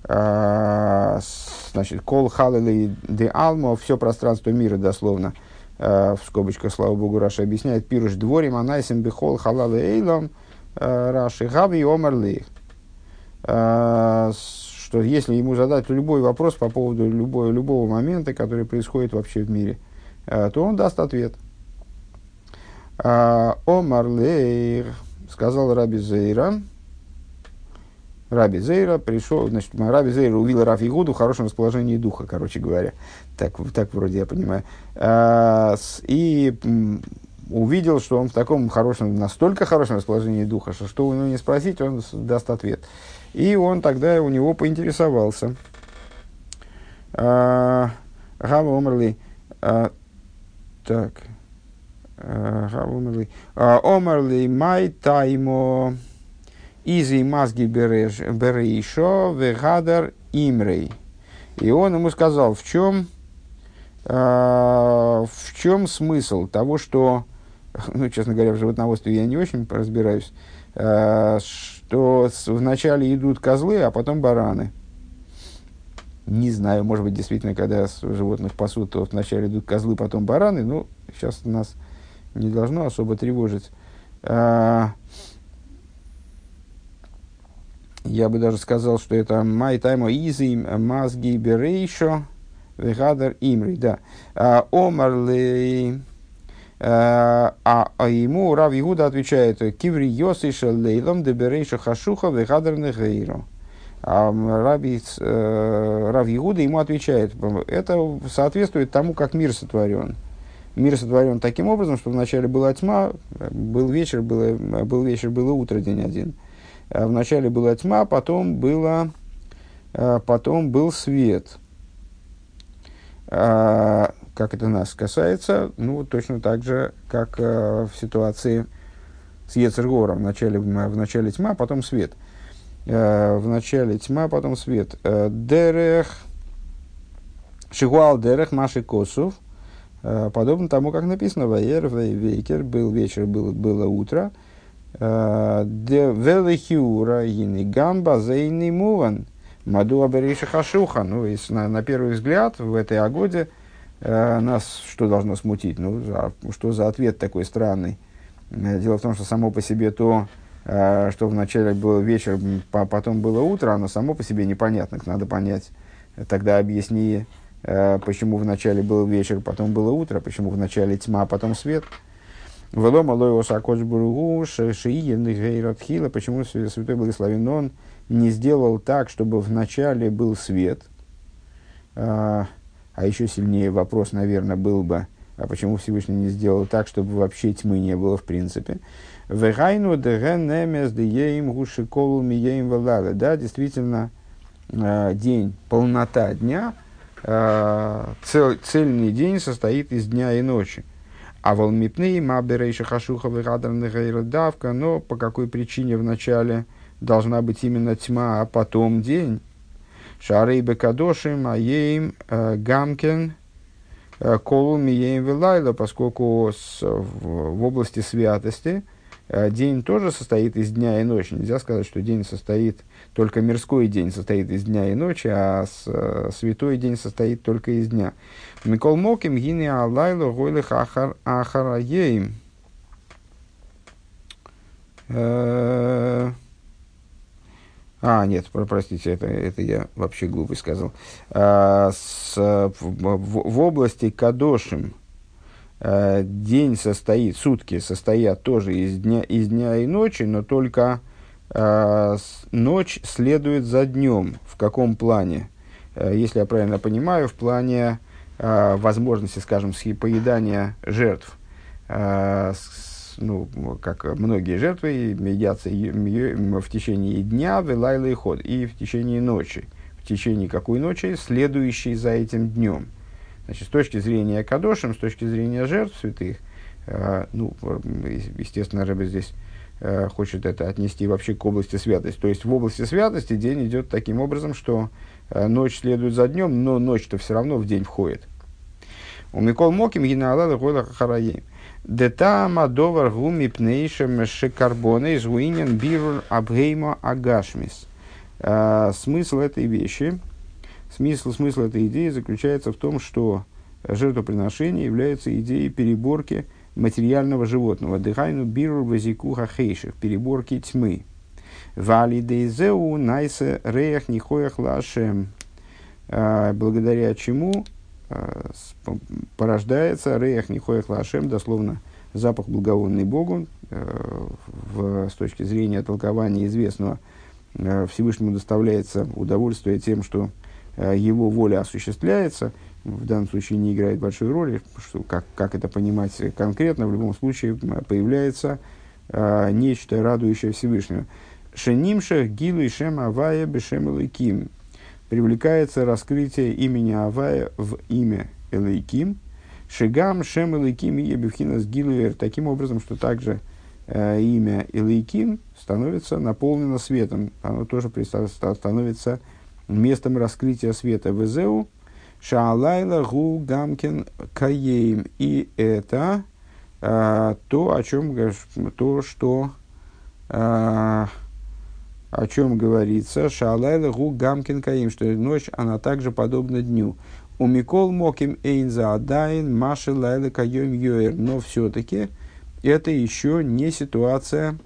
значит, 0.08 2.02
кол 2.02 2.30
халали 2.30 2.96
де 3.08 3.30
алмо, 3.34 3.76
все 3.76 3.98
пространство 3.98 4.52
мира 4.52 4.78
дословно, 4.78 5.34
а, 5.80 6.16
в 6.16 6.24
скобочках, 6.26 6.74
слава 6.74 6.96
богу, 6.96 7.20
Раша 7.20 7.44
объясняет, 7.44 7.88
пируш 7.88 8.14
дворим 8.14 8.56
анайсим 8.56 9.02
бихол 9.02 9.38
халалы 9.38 9.80
эйлом, 9.80 10.30
а, 10.76 11.12
Раши 11.12 11.50
хави 11.50 11.84
омерли. 11.84 12.46
А, 13.44 14.32
что 14.34 15.02
если 15.02 15.36
ему 15.36 15.56
задать 15.56 15.90
любой 15.90 16.22
вопрос 16.22 16.56
по 16.56 16.70
поводу 16.70 17.10
любой, 17.10 17.52
любого 17.52 17.90
момента, 17.90 18.34
который 18.34 18.66
происходит 18.66 19.12
вообще 19.14 19.42
в 19.42 19.50
мире, 19.50 19.78
а, 20.26 20.50
то 20.50 20.64
он 20.64 20.76
даст 20.76 21.00
ответ– 21.00 21.34
а, 23.00 23.60
Омар 23.68 24.08
Лейр, 24.08 24.88
сказал 25.30 25.74
Раби 25.74 25.98
Зейра, 25.98 26.56
Раби 28.30 28.60
Зейра 28.60 28.98
пришел, 28.98 29.48
значит, 29.48 29.72
Раби 29.78 30.12
Зейра 30.12 30.36
увидел 30.36 30.66
Раф 30.66 30.82
Игуду 30.82 31.14
в 31.14 31.18
хорошем 31.18 31.46
расположении 31.46 31.98
духа, 31.98 32.28
короче 32.28 32.60
говоря. 32.60 32.94
Так, 33.38 33.54
так 33.74 33.94
вроде 33.94 34.20
я 34.20 34.26
понимаю. 34.26 34.64
А, 34.96 35.76
и 36.04 36.54
увидел, 37.50 38.02
что 38.02 38.20
он 38.20 38.28
в 38.28 38.34
таком 38.34 38.68
хорошем, 38.68 39.16
настолько 39.16 39.66
хорошем 39.66 39.98
расположении 39.98 40.44
духа, 40.44 40.74
что 40.74 40.88
что 40.88 41.08
у 41.08 41.14
него 41.14 41.28
не 41.28 41.38
спросить, 41.38 41.80
он 41.80 42.04
даст 42.12 42.50
ответ. 42.50 42.82
И 43.34 43.56
он 43.56 43.82
тогда 43.82 44.22
у 44.22 44.28
него 44.28 44.54
поинтересовался. 44.54 45.56
А, 47.14 47.92
Гава 48.40 48.78
Омерли. 48.78 49.18
А, 49.62 49.92
так. 50.86 51.14
Омерли 52.18 53.30
май 54.48 54.90
таймо 54.90 55.94
изи 56.88 57.24
мазги 57.24 57.66
берейшо 57.66 59.34
вегадар 59.38 60.14
имрей. 60.32 60.92
И 61.60 61.70
он 61.70 61.94
ему 61.96 62.10
сказал, 62.10 62.54
в 62.54 62.64
чем, 62.64 63.08
в 64.06 65.30
чем 65.56 65.88
смысл 65.88 66.48
того, 66.48 66.78
что, 66.78 67.26
ну, 67.94 68.10
честно 68.10 68.34
говоря, 68.34 68.54
в 68.54 68.58
животноводстве 68.58 69.14
я 69.16 69.26
не 69.26 69.36
очень 69.38 69.68
разбираюсь, 69.70 70.32
что 70.74 72.30
вначале 72.48 73.14
идут 73.14 73.40
козлы, 73.40 73.82
а 73.82 73.92
потом 73.92 74.22
бараны. 74.22 74.72
Не 76.26 76.52
знаю, 76.52 76.84
может 76.84 77.04
быть, 77.04 77.14
действительно, 77.14 77.54
когда 77.56 77.88
животных 78.02 78.54
пасут, 78.54 78.92
то 78.92 79.04
вначале 79.12 79.48
идут 79.48 79.66
козлы, 79.66 79.96
потом 79.96 80.26
бараны. 80.26 80.64
Ну, 80.64 80.88
сейчас 81.14 81.44
нас 81.44 81.76
не 82.34 82.50
должно 82.50 82.86
особо 82.86 83.18
тревожить. 83.18 83.72
А, 88.08 88.10
я 88.10 88.30
бы 88.30 88.40
даже 88.40 88.58
сказал, 88.58 89.00
что 89.00 89.16
это 89.16 89.44
май 89.44 89.78
таймо 89.78 90.12
изи 90.12 90.56
мазги 90.56 91.38
берейшо 91.38 92.24
вегадар 92.78 93.36
имри. 93.42 93.76
Да. 93.76 94.00
А, 94.36 94.68
Омарли. 94.72 96.02
А, 96.80 97.56
а 97.64 98.10
ему 98.10 98.54
Рав 98.54 98.72
Игуда 98.74 99.08
отвечает, 99.08 99.60
киври 99.78 100.08
йосиша 100.08 100.72
лейлом 100.72 101.24
деберейша 101.24 101.80
хашуха 101.80 102.28
вегадар 102.28 102.78
негейро. 102.78 103.46
А 104.04 104.32
Раби, 104.32 105.02
э, 105.20 106.12
Рав 106.12 106.28
Игуда 106.28 106.62
ему 106.62 106.78
отвечает, 106.78 107.34
это 107.66 108.20
соответствует 108.30 108.92
тому, 108.92 109.16
как 109.16 109.34
мир 109.34 109.54
сотворен. 109.54 110.16
Мир 110.76 110.96
сотворен 110.98 111.40
таким 111.40 111.68
образом, 111.68 111.98
что 111.98 112.12
вначале 112.12 112.48
была 112.48 112.72
тьма, 112.76 113.12
был 113.50 113.90
вечер, 113.90 114.22
было, 114.22 114.54
был 114.84 115.04
вечер, 115.04 115.32
было 115.32 115.54
утро, 115.54 115.80
день 115.80 116.04
один. 116.04 116.36
А 116.90 117.08
вначале 117.08 117.50
была 117.50 117.76
тьма, 117.76 118.06
потом, 118.06 118.58
было, 118.58 119.12
а, 119.94 120.20
потом 120.20 120.72
был 120.72 120.92
свет. 120.92 121.58
А, 123.28 124.14
как 124.36 124.54
это 124.54 124.68
нас 124.68 124.94
касается? 124.94 125.72
Ну, 125.78 126.06
точно 126.06 126.40
так 126.40 126.64
же, 126.64 126.94
как 127.10 127.40
в 127.40 127.90
ситуации 128.00 128.66
с 129.48 129.56
Ецергором. 129.56 130.20
Вначале, 130.20 130.60
вначале 130.60 131.32
тьма, 131.32 131.56
потом 131.56 131.84
свет. 131.84 132.14
В 132.86 133.44
начале 133.46 133.98
тьма, 133.98 134.30
потом 134.30 134.56
свет. 134.56 134.96
Дерех, 135.04 136.08
Шигуал 137.72 138.18
Дерех, 138.18 138.52
Маши 138.52 138.82
Косов– 138.82 139.34
Э, 140.04 140.30
подобно 140.34 140.70
тому, 140.70 140.92
как 140.92 141.04
написано, 141.04 141.48
Ваер, 141.48 141.88
Вейкер, 141.88 142.64
был 142.64 142.92
вечер, 142.92 143.26
было, 143.26 143.52
было 143.52 143.88
утро, 143.88 144.32
э, 144.32 144.38
Велихиура, 146.20 147.26
Ини 147.26 147.64
Гамба, 147.64 148.20
Зейни 148.20 148.72
Муван, 148.72 149.26
Маду 149.66 150.04
Абериша 150.04 150.46
Хашуха. 150.46 151.04
Ну, 151.04 151.26
если 151.26 151.54
на, 151.54 151.68
на 151.68 151.84
первый 151.84 152.14
взгляд 152.14 152.60
в 152.60 152.74
этой 152.74 153.00
огоде 153.08 153.50
э, 154.02 154.40
нас 154.40 154.82
что 154.88 155.08
должно 155.08 155.36
смутить? 155.36 155.78
Ну, 155.78 156.02
за, 156.02 156.32
что 156.52 156.72
за 156.72 156.88
ответ 156.88 157.18
такой 157.20 157.46
странный? 157.46 157.98
Дело 158.50 158.98
в 158.98 159.02
том, 159.02 159.14
что 159.14 159.24
само 159.24 159.52
по 159.52 159.62
себе 159.62 159.92
то, 159.92 160.28
что 160.64 161.12
вначале 161.28 161.74
был 161.74 162.00
вечер, 162.00 162.40
потом 162.72 163.22
было 163.22 163.42
утро, 163.42 163.72
оно 163.72 163.90
само 163.90 164.14
по 164.16 164.24
себе 164.24 164.46
непонятно, 164.46 165.00
надо 165.06 165.26
понять. 165.26 165.70
Тогда 166.30 166.58
объясни, 166.58 167.26
Э, 167.64 168.00
почему 168.04 168.38
вначале 168.38 168.82
был 168.82 169.06
вечер, 169.06 169.42
потом 169.42 169.74
было 169.74 169.92
утро, 169.92 170.20
почему 170.20 170.50
вначале 170.50 170.98
тьма, 170.98 171.26
потом 171.26 171.56
свет. 171.56 171.84
Велома 172.72 173.14
лойос 173.14 173.52
акоч 173.52 173.80
буругу 173.80 174.46
шииен 174.46 175.26
гейратхила, 175.26 176.10
почему 176.10 176.44
Святой 176.44 176.96
Благословен 176.96 177.48
Он 177.48 177.72
не 178.10 178.30
сделал 178.30 178.80
так, 178.80 179.10
чтобы 179.10 179.40
вначале 179.40 180.10
был 180.10 180.36
свет. 180.36 180.84
А, 181.96 182.48
а 182.94 183.06
еще 183.06 183.28
сильнее 183.28 183.72
вопрос, 183.72 184.12
наверное, 184.12 184.56
был 184.56 184.84
бы, 184.84 185.08
а 185.38 185.48
почему 185.48 185.78
Всевышний 185.78 186.16
не 186.16 186.30
сделал 186.30 186.66
так, 186.66 186.88
чтобы 186.88 187.16
вообще 187.16 187.54
тьмы 187.54 187.80
не 187.80 187.96
было 187.96 188.18
в 188.18 188.24
принципе. 188.24 188.80
Вегайну 189.30 189.98
деген 189.98 190.48
немес 190.48 190.92
дееем 190.92 191.54
гушиколу 191.54 192.22
миеем 192.22 193.18
Да, 193.18 193.38
действительно, 193.38 194.12
э, 194.70 195.14
день, 195.16 195.56
полнота 195.70 196.34
дня– 196.34 196.74
цел, 197.24 198.56
цельный 198.64 199.12
день 199.12 199.40
состоит 199.40 199.92
из 199.92 200.08
дня 200.08 200.34
и 200.34 200.42
ночи. 200.42 200.86
А 201.42 201.56
волмипны, 201.56 202.22
маберейша 202.22 202.84
хашуха 202.84 203.30
давка, 203.30 204.74
но 204.74 205.00
по 205.00 205.16
какой 205.16 205.48
причине 205.48 205.98
вначале 205.98 206.66
должна 207.00 207.42
быть 207.42 207.64
именно 207.64 207.96
тьма, 207.96 208.42
а 208.42 208.46
потом 208.46 209.02
день? 209.02 209.40
Шарей 210.20 210.62
бекадошим, 210.62 211.48
аеем, 211.48 212.16
э, 212.28 212.56
гамкен, 212.56 213.34
э, 214.20 214.40
колу 214.40 214.78
миеем 214.78 215.24
вилайла, 215.24 215.74
поскольку 215.74 216.52
с, 216.52 216.82
в, 216.82 217.04
в 217.22 217.64
области 217.64 218.00
святости 218.00 218.84
день 219.30 219.84
тоже 219.84 220.12
состоит 220.12 220.56
из 220.56 220.72
дня 220.72 221.02
и 221.02 221.04
ночи. 221.04 221.34
Нельзя 221.34 221.60
сказать, 221.60 221.86
что 221.86 222.02
день 222.02 222.24
состоит 222.24 222.80
только 223.18 223.42
мирской 223.42 223.88
день 223.88 224.12
состоит 224.12 224.52
из 224.52 224.66
дня 224.66 224.92
и 224.92 224.94
ночи, 224.94 225.28
а 225.28 225.66
с, 225.66 225.86
э, 225.88 226.30
святой 226.32 226.78
день 226.78 226.96
состоит 226.96 227.42
только 227.42 227.72
из 227.72 227.88
дня. 227.88 228.14
Микол 228.64 228.96
Моким 228.96 229.36
гини 229.38 229.66
алайло 229.66 230.32
гойлых 230.32 230.72
ахар 230.72 231.18
ахараеем. 231.26 232.36
Э, 235.10 236.32
а, 238.04 238.26
нет, 238.28 238.46
простите, 238.52 239.14
это, 239.14 239.26
это 239.26 239.64
я 239.64 239.88
вообще 239.96 240.28
глупый 240.28 240.56
сказал. 240.56 240.94
А, 241.32 241.90
с, 241.92 242.36
в, 242.38 242.72
в, 242.80 243.60
области 243.60 244.12
Кадошим 244.12 244.94
день 245.82 246.76
состоит, 246.76 247.36
сутки 247.36 247.80
состоят 247.80 248.44
тоже 248.44 248.76
из 248.76 249.00
дня, 249.00 249.24
из 249.24 249.48
дня 249.48 249.78
и 249.78 249.88
ночи, 249.88 250.22
но 250.22 250.44
только 250.44 251.02
ночь 252.52 253.00
следует 253.04 253.66
за 253.66 253.86
днем. 253.86 254.36
В 254.46 254.58
каком 254.58 254.96
плане? 254.96 255.50
Э, 255.96 256.16
если 256.16 256.40
я 256.40 256.46
правильно 256.46 256.78
понимаю, 256.78 257.28
в 257.28 257.34
плане 257.34 258.00
а, 258.40 258.78
возможности, 258.78 259.40
скажем, 259.40 259.74
поедания 260.00 260.76
жертв. 260.86 261.38
А, 261.90 262.54
ну, 263.18 263.48
как 263.82 264.04
многие 264.04 264.58
жертвы 264.58 264.90
едятся 264.90 265.70
в 265.70 266.70
течение 266.70 267.24
дня, 267.24 267.62
велайла 267.62 268.06
и 268.06 268.14
ход, 268.14 268.42
и 268.42 268.68
в 268.68 268.78
течение 268.78 269.22
ночи. 269.22 269.66
В 270.00 270.08
течение 270.08 270.48
какой 270.48 270.80
ночи? 270.80 271.16
Следующей 271.16 271.96
за 271.96 272.12
этим 272.12 272.50
днем. 272.50 272.90
Значит, 273.46 273.68
с 273.68 273.72
точки 273.72 273.98
зрения 273.98 274.44
Кадошем, 274.44 274.94
с 274.94 274.98
точки 274.98 275.26
зрения 275.26 275.66
жертв 275.66 275.98
святых, 276.00 276.38
ну, 277.34 277.54
естественно, 278.38 278.86
Рэбе 278.86 279.08
здесь 279.08 279.34
хочет 280.16 280.46
это 280.46 280.68
отнести 280.68 281.08
вообще 281.08 281.36
к 281.36 281.46
области 281.46 281.76
святости. 281.76 282.20
То 282.20 282.28
есть 282.28 282.46
в 282.46 282.54
области 282.54 282.84
святости 282.84 283.36
день 283.36 283.66
идет 283.68 283.90
таким 283.90 284.20
образом, 284.20 284.54
что 284.54 284.90
э, 285.30 285.48
ночь 285.48 285.80
следует 285.80 286.14
за 286.14 286.28
днем, 286.28 286.64
но 286.64 286.80
ночь-то 286.80 287.18
все 287.18 287.34
равно 287.34 287.58
в 287.58 287.66
день 287.66 287.84
входит. 287.84 288.28
У 289.34 289.42
Микол 289.42 289.72
Моким 289.72 290.04
Гинаалада 290.04 290.58
Гойла 290.58 290.84
Хараим. 290.84 291.44
Детама 291.84 292.68
довар 292.68 293.12
гуми 293.12 293.48
пнейшем 293.48 294.26
шикарбоны 294.26 295.16
из 295.16 295.26
гуинен 295.26 295.78
бирур 295.78 296.24
абгейма 296.28 296.98
агашмис. 297.02 297.88
А, 298.40 298.92
смысл 298.94 299.40
этой 299.40 299.66
вещи, 299.68 300.20
смысл, 300.96 301.32
смысл 301.32 301.62
этой 301.62 301.88
идеи 301.88 302.10
заключается 302.10 302.72
в 302.72 302.76
том, 302.76 303.00
что 303.00 303.46
жертвоприношение 303.88 304.86
является 304.86 305.38
идеей 305.40 305.70
переборки 305.70 306.46
материального 306.78 307.46
животного. 307.46 308.00
Дыхайну 308.00 308.46
бирур 308.46 308.84
вазику 308.84 309.34
хахейших, 309.34 309.96
переборки 309.96 310.60
тьмы. 310.60 311.04
Вали 311.76 312.22
дейзеу 312.22 312.98
найсе 312.98 313.62
реях 313.64 314.10
нихоях 314.10 314.60
лашем. 314.60 315.30
А, 316.10 316.54
благодаря 316.54 317.14
чему 317.16 317.66
а, 318.10 318.52
порождается 319.36 320.18
реях 320.18 320.50
нихоях 320.50 320.90
лашем, 320.90 321.28
дословно 321.30 321.82
запах 322.14 322.48
благовонный 322.48 323.04
Богу, 323.04 323.48
э, 323.70 324.28
в, 324.74 325.10
с 325.10 325.14
точки 325.14 325.44
зрения 325.44 325.82
толкования 325.84 326.46
известного, 326.46 327.00
э, 327.56 327.86
Всевышнему 327.92 328.32
доставляется 328.32 329.08
удовольствие 329.16 329.80
тем, 329.80 330.04
что 330.04 330.30
э, 330.76 330.96
его 330.98 331.30
воля 331.30 331.62
осуществляется, 331.62 332.52
в 332.88 333.06
данном 333.06 333.28
случае 333.28 333.60
не 333.60 333.74
играет 333.74 334.00
большой 334.00 334.32
роли, 334.32 334.62
что, 334.78 335.04
как, 335.04 335.26
как 335.36 335.56
это 335.56 335.68
понимать 335.68 336.14
конкретно, 336.36 336.88
в 336.88 336.94
любом 336.94 337.14
случае 337.14 337.56
появляется 337.56 338.60
нечто 339.14 340.02
радующее 340.02 340.52
Всевышнего. 340.54 341.06
Шенимшах 341.54 342.28
гилу 342.28 342.62
и 342.62 342.70
шем 342.70 343.00
авая 343.00 343.46
бешем 343.46 343.96
элейким. 343.96 344.50
Привлекается 345.10 345.86
раскрытие 345.86 346.54
имени 346.54 346.92
Авая 346.92 347.52
в 347.56 347.78
имя 347.88 348.28
Элейким. 348.52 349.18
Шигам 349.70 350.24
шем 350.24 350.58
Элейким 350.58 351.00
и 351.00 351.04
Ебевхинас 351.04 351.66
Гилуэр. 351.66 352.14
Таким 352.14 352.48
образом, 352.48 352.82
что 352.82 352.98
также 352.98 353.40
э, 353.88 354.22
имя 354.22 354.68
Элейким 354.74 355.40
становится 355.58 356.20
наполнено 356.20 356.78
светом. 356.78 357.32
Оно 357.42 357.64
тоже 357.64 357.90
становится 357.90 359.22
местом 359.70 360.18
раскрытия 360.18 360.74
света. 360.74 361.12
Везеу 361.12 361.70
Шаалайла 362.22 363.04
гу 363.04 363.40
гамкин 363.40 364.08
каейм. 364.34 365.06
И 365.18 365.50
это 365.58 366.24
э, 366.82 367.36
то, 367.48 367.76
о 367.76 367.84
чем 367.84 368.16
то, 368.76 369.02
что 369.02 369.52
э, 370.30 371.06
о 372.10 372.28
чем 372.28 372.58
говорится, 372.58 373.30
шалайла 373.30 373.92
гу 373.92 374.12
гамкин 374.12 374.62
каим, 374.62 374.90
что 374.90 375.06
ночь, 375.06 375.50
она 375.54 375.78
также 375.80 376.12
подобна 376.12 376.62
дню. 376.62 376.96
У 377.40 377.46
Микол 377.46 377.92
Моким 377.92 378.40
Эйнза 378.42 378.96
Адайн 378.96 379.56
Маши 379.56 379.94
Лайла 379.94 380.32
Кайом 380.32 380.74
Йоэр. 380.74 381.14
Но 381.14 381.40
все-таки 381.40 382.10
это 382.64 382.90
еще 382.90 383.44
не 383.44 383.70
ситуация 383.70 384.58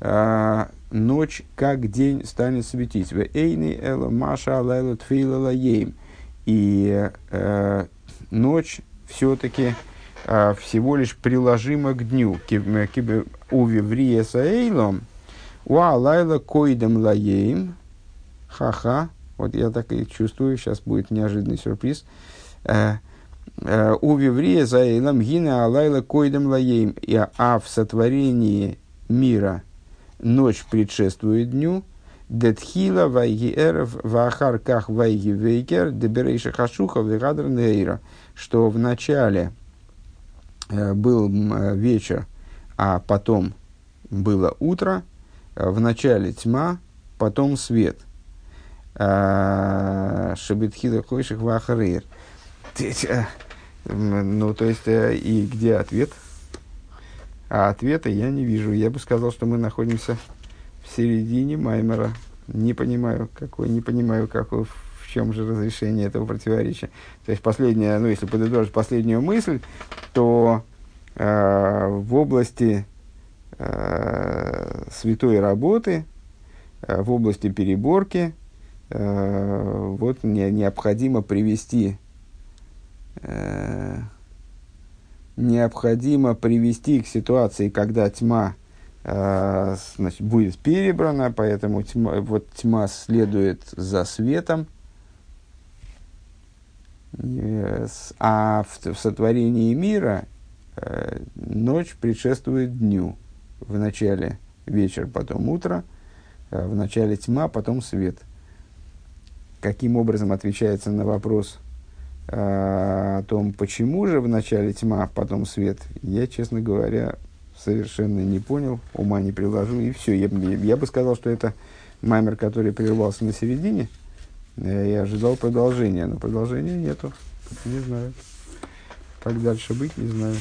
а, 0.00 0.68
ночь 0.92 1.42
как 1.56 1.90
день 1.90 2.24
станет 2.24 2.64
светить. 2.64 3.12
В 3.12 3.18
Эйни 3.34 3.76
Эла 3.80 4.08
Маша 4.08 4.60
Лайла 4.60 4.96
Тфейла 4.96 5.38
Лаейм. 5.38 5.94
И 6.46 7.10
э, 7.30 7.86
ночь 8.30 8.80
все-таки 9.06 9.74
э, 10.26 10.54
всего 10.60 10.96
лишь 10.96 11.16
приложима 11.16 11.92
к 11.94 12.08
дню. 12.08 12.38
Уви 13.50 13.80
Вриеса 13.80 14.44
Эйлом– 14.44 15.02
Уа 15.70 15.94
лайла 15.94 16.38
койдем 16.38 16.96
лаеем. 16.96 17.76
Ха-ха. 18.48 19.10
Вот 19.36 19.54
я 19.54 19.70
так 19.70 19.92
и 19.92 20.06
чувствую, 20.06 20.56
сейчас 20.56 20.80
будет 20.80 21.10
неожиданный 21.10 21.58
сюрприз. 21.58 22.04
Э, 22.64 22.96
э, 23.58 23.94
у 24.00 24.16
Виврия 24.16 24.66
за 24.66 24.78
Эйлам 24.78 25.20
гина 25.20 25.64
алайла 25.64 26.00
койдем 26.02 26.46
лаеем. 26.46 26.96
А 27.38 27.58
в 27.58 27.68
сотворении 27.68 28.78
мира 29.08 29.62
ночь 30.18 30.64
предшествует 30.70 31.50
дню. 31.50 31.84
Детхила 32.30 33.08
вайги 33.08 33.52
эров 33.54 33.96
вахар 34.02 34.58
ках 34.58 34.88
вайги 34.88 35.32
вейкер 35.32 35.90
деберейша 35.90 36.52
хашуха 36.52 37.00
вегадр 37.00 37.48
нейра. 37.48 38.00
Что 38.34 38.70
в 38.70 38.78
начале 38.78 39.52
э, 40.70 40.94
был 40.94 41.28
вечер, 41.74 42.26
а 42.78 43.00
потом 43.00 43.52
было 44.08 44.56
утро– 44.58 45.02
в 45.54 45.80
начале 45.80 46.32
тьма, 46.32 46.78
потом 47.18 47.56
свет. 47.56 47.98
А, 48.94 50.34
Шабитхида 50.36 51.02
Хойших 51.02 51.38
Вахарейр. 51.38 52.04
Э, 52.78 53.24
ну, 53.84 54.54
то 54.54 54.64
есть, 54.64 54.86
э, 54.86 55.16
и 55.16 55.46
где 55.46 55.76
ответ? 55.76 56.10
А 57.48 57.68
ответа 57.68 58.08
я 58.08 58.30
не 58.30 58.44
вижу. 58.44 58.72
Я 58.72 58.90
бы 58.90 58.98
сказал, 58.98 59.32
что 59.32 59.46
мы 59.46 59.58
находимся 59.58 60.16
в 60.90 60.96
середине 60.96 61.56
Маймера. 61.56 62.10
Не 62.48 62.74
понимаю, 62.74 63.28
какой, 63.34 63.68
не 63.68 63.80
понимаю, 63.80 64.26
какой, 64.26 64.64
в 64.64 65.08
чем 65.08 65.32
же 65.32 65.48
разрешение 65.48 66.06
этого 66.06 66.26
противоречия. 66.26 66.90
То 67.24 67.32
есть, 67.32 67.42
последняя, 67.42 67.98
ну, 67.98 68.08
если 68.08 68.26
подытожить 68.26 68.72
последнюю 68.72 69.22
мысль, 69.22 69.60
то 70.12 70.64
э, 71.14 71.86
в 71.88 72.14
области 72.14 72.84
э, 73.58 74.84
святой 74.90 75.38
работы 75.38 76.04
э, 76.82 77.00
в 77.00 77.12
области 77.12 77.50
переборки 77.50 78.34
э, 78.88 79.94
вот 79.98 80.24
не, 80.24 80.50
необходимо 80.50 81.22
привести 81.22 81.98
э, 83.22 83.98
необходимо 85.36 86.34
привести 86.34 87.00
к 87.00 87.06
ситуации, 87.06 87.68
когда 87.68 88.10
тьма 88.10 88.54
значит, 89.02 90.20
будет 90.20 90.58
перебрана, 90.58 91.32
поэтому 91.32 91.82
тьма, 91.82 92.20
вот 92.20 92.48
тьма 92.50 92.86
следует 92.86 93.62
за 93.76 94.04
светом, 94.04 94.66
а 98.18 98.62
в, 98.62 98.92
в 98.92 98.98
сотворении 98.98 99.74
мира 99.74 100.24
э, 100.76 101.20
ночь 101.34 101.96
предшествует 102.00 102.78
дню 102.78 103.16
в 103.60 103.78
начале 103.78 104.38
вечер, 104.66 105.06
потом 105.06 105.48
утро, 105.48 105.84
э, 106.50 106.66
в 106.66 106.74
начале 106.74 107.16
тьма, 107.16 107.48
потом 107.48 107.82
свет. 107.82 108.18
Каким 109.60 109.96
образом 109.96 110.32
отвечается 110.32 110.90
на 110.90 111.04
вопрос 111.04 111.58
э, 112.28 112.36
о 112.36 113.22
том, 113.24 113.52
почему 113.52 114.06
же 114.06 114.20
в 114.20 114.28
начале 114.28 114.72
тьма, 114.72 115.10
потом 115.14 115.46
свет, 115.46 115.78
я, 116.02 116.26
честно 116.26 116.60
говоря, 116.60 117.16
совершенно 117.64 118.20
не 118.20 118.38
понял, 118.38 118.80
ума 118.94 119.20
не 119.20 119.32
приложил, 119.32 119.80
и 119.80 119.92
все. 119.92 120.14
Я, 120.14 120.28
я 120.28 120.76
бы 120.76 120.86
сказал, 120.86 121.16
что 121.16 121.30
это 121.30 121.54
маймер, 122.02 122.36
который 122.36 122.72
прервался 122.72 123.24
на 123.24 123.32
середине, 123.32 123.88
э, 124.56 124.90
я 124.92 125.02
ожидал 125.02 125.36
продолжения, 125.36 126.06
но 126.06 126.16
продолжения 126.16 126.76
нету. 126.76 127.12
Не 127.64 127.80
знаю. 127.80 128.12
Как 129.22 129.40
дальше 129.42 129.74
быть, 129.74 129.96
не 129.96 130.08
знаю. 130.08 130.36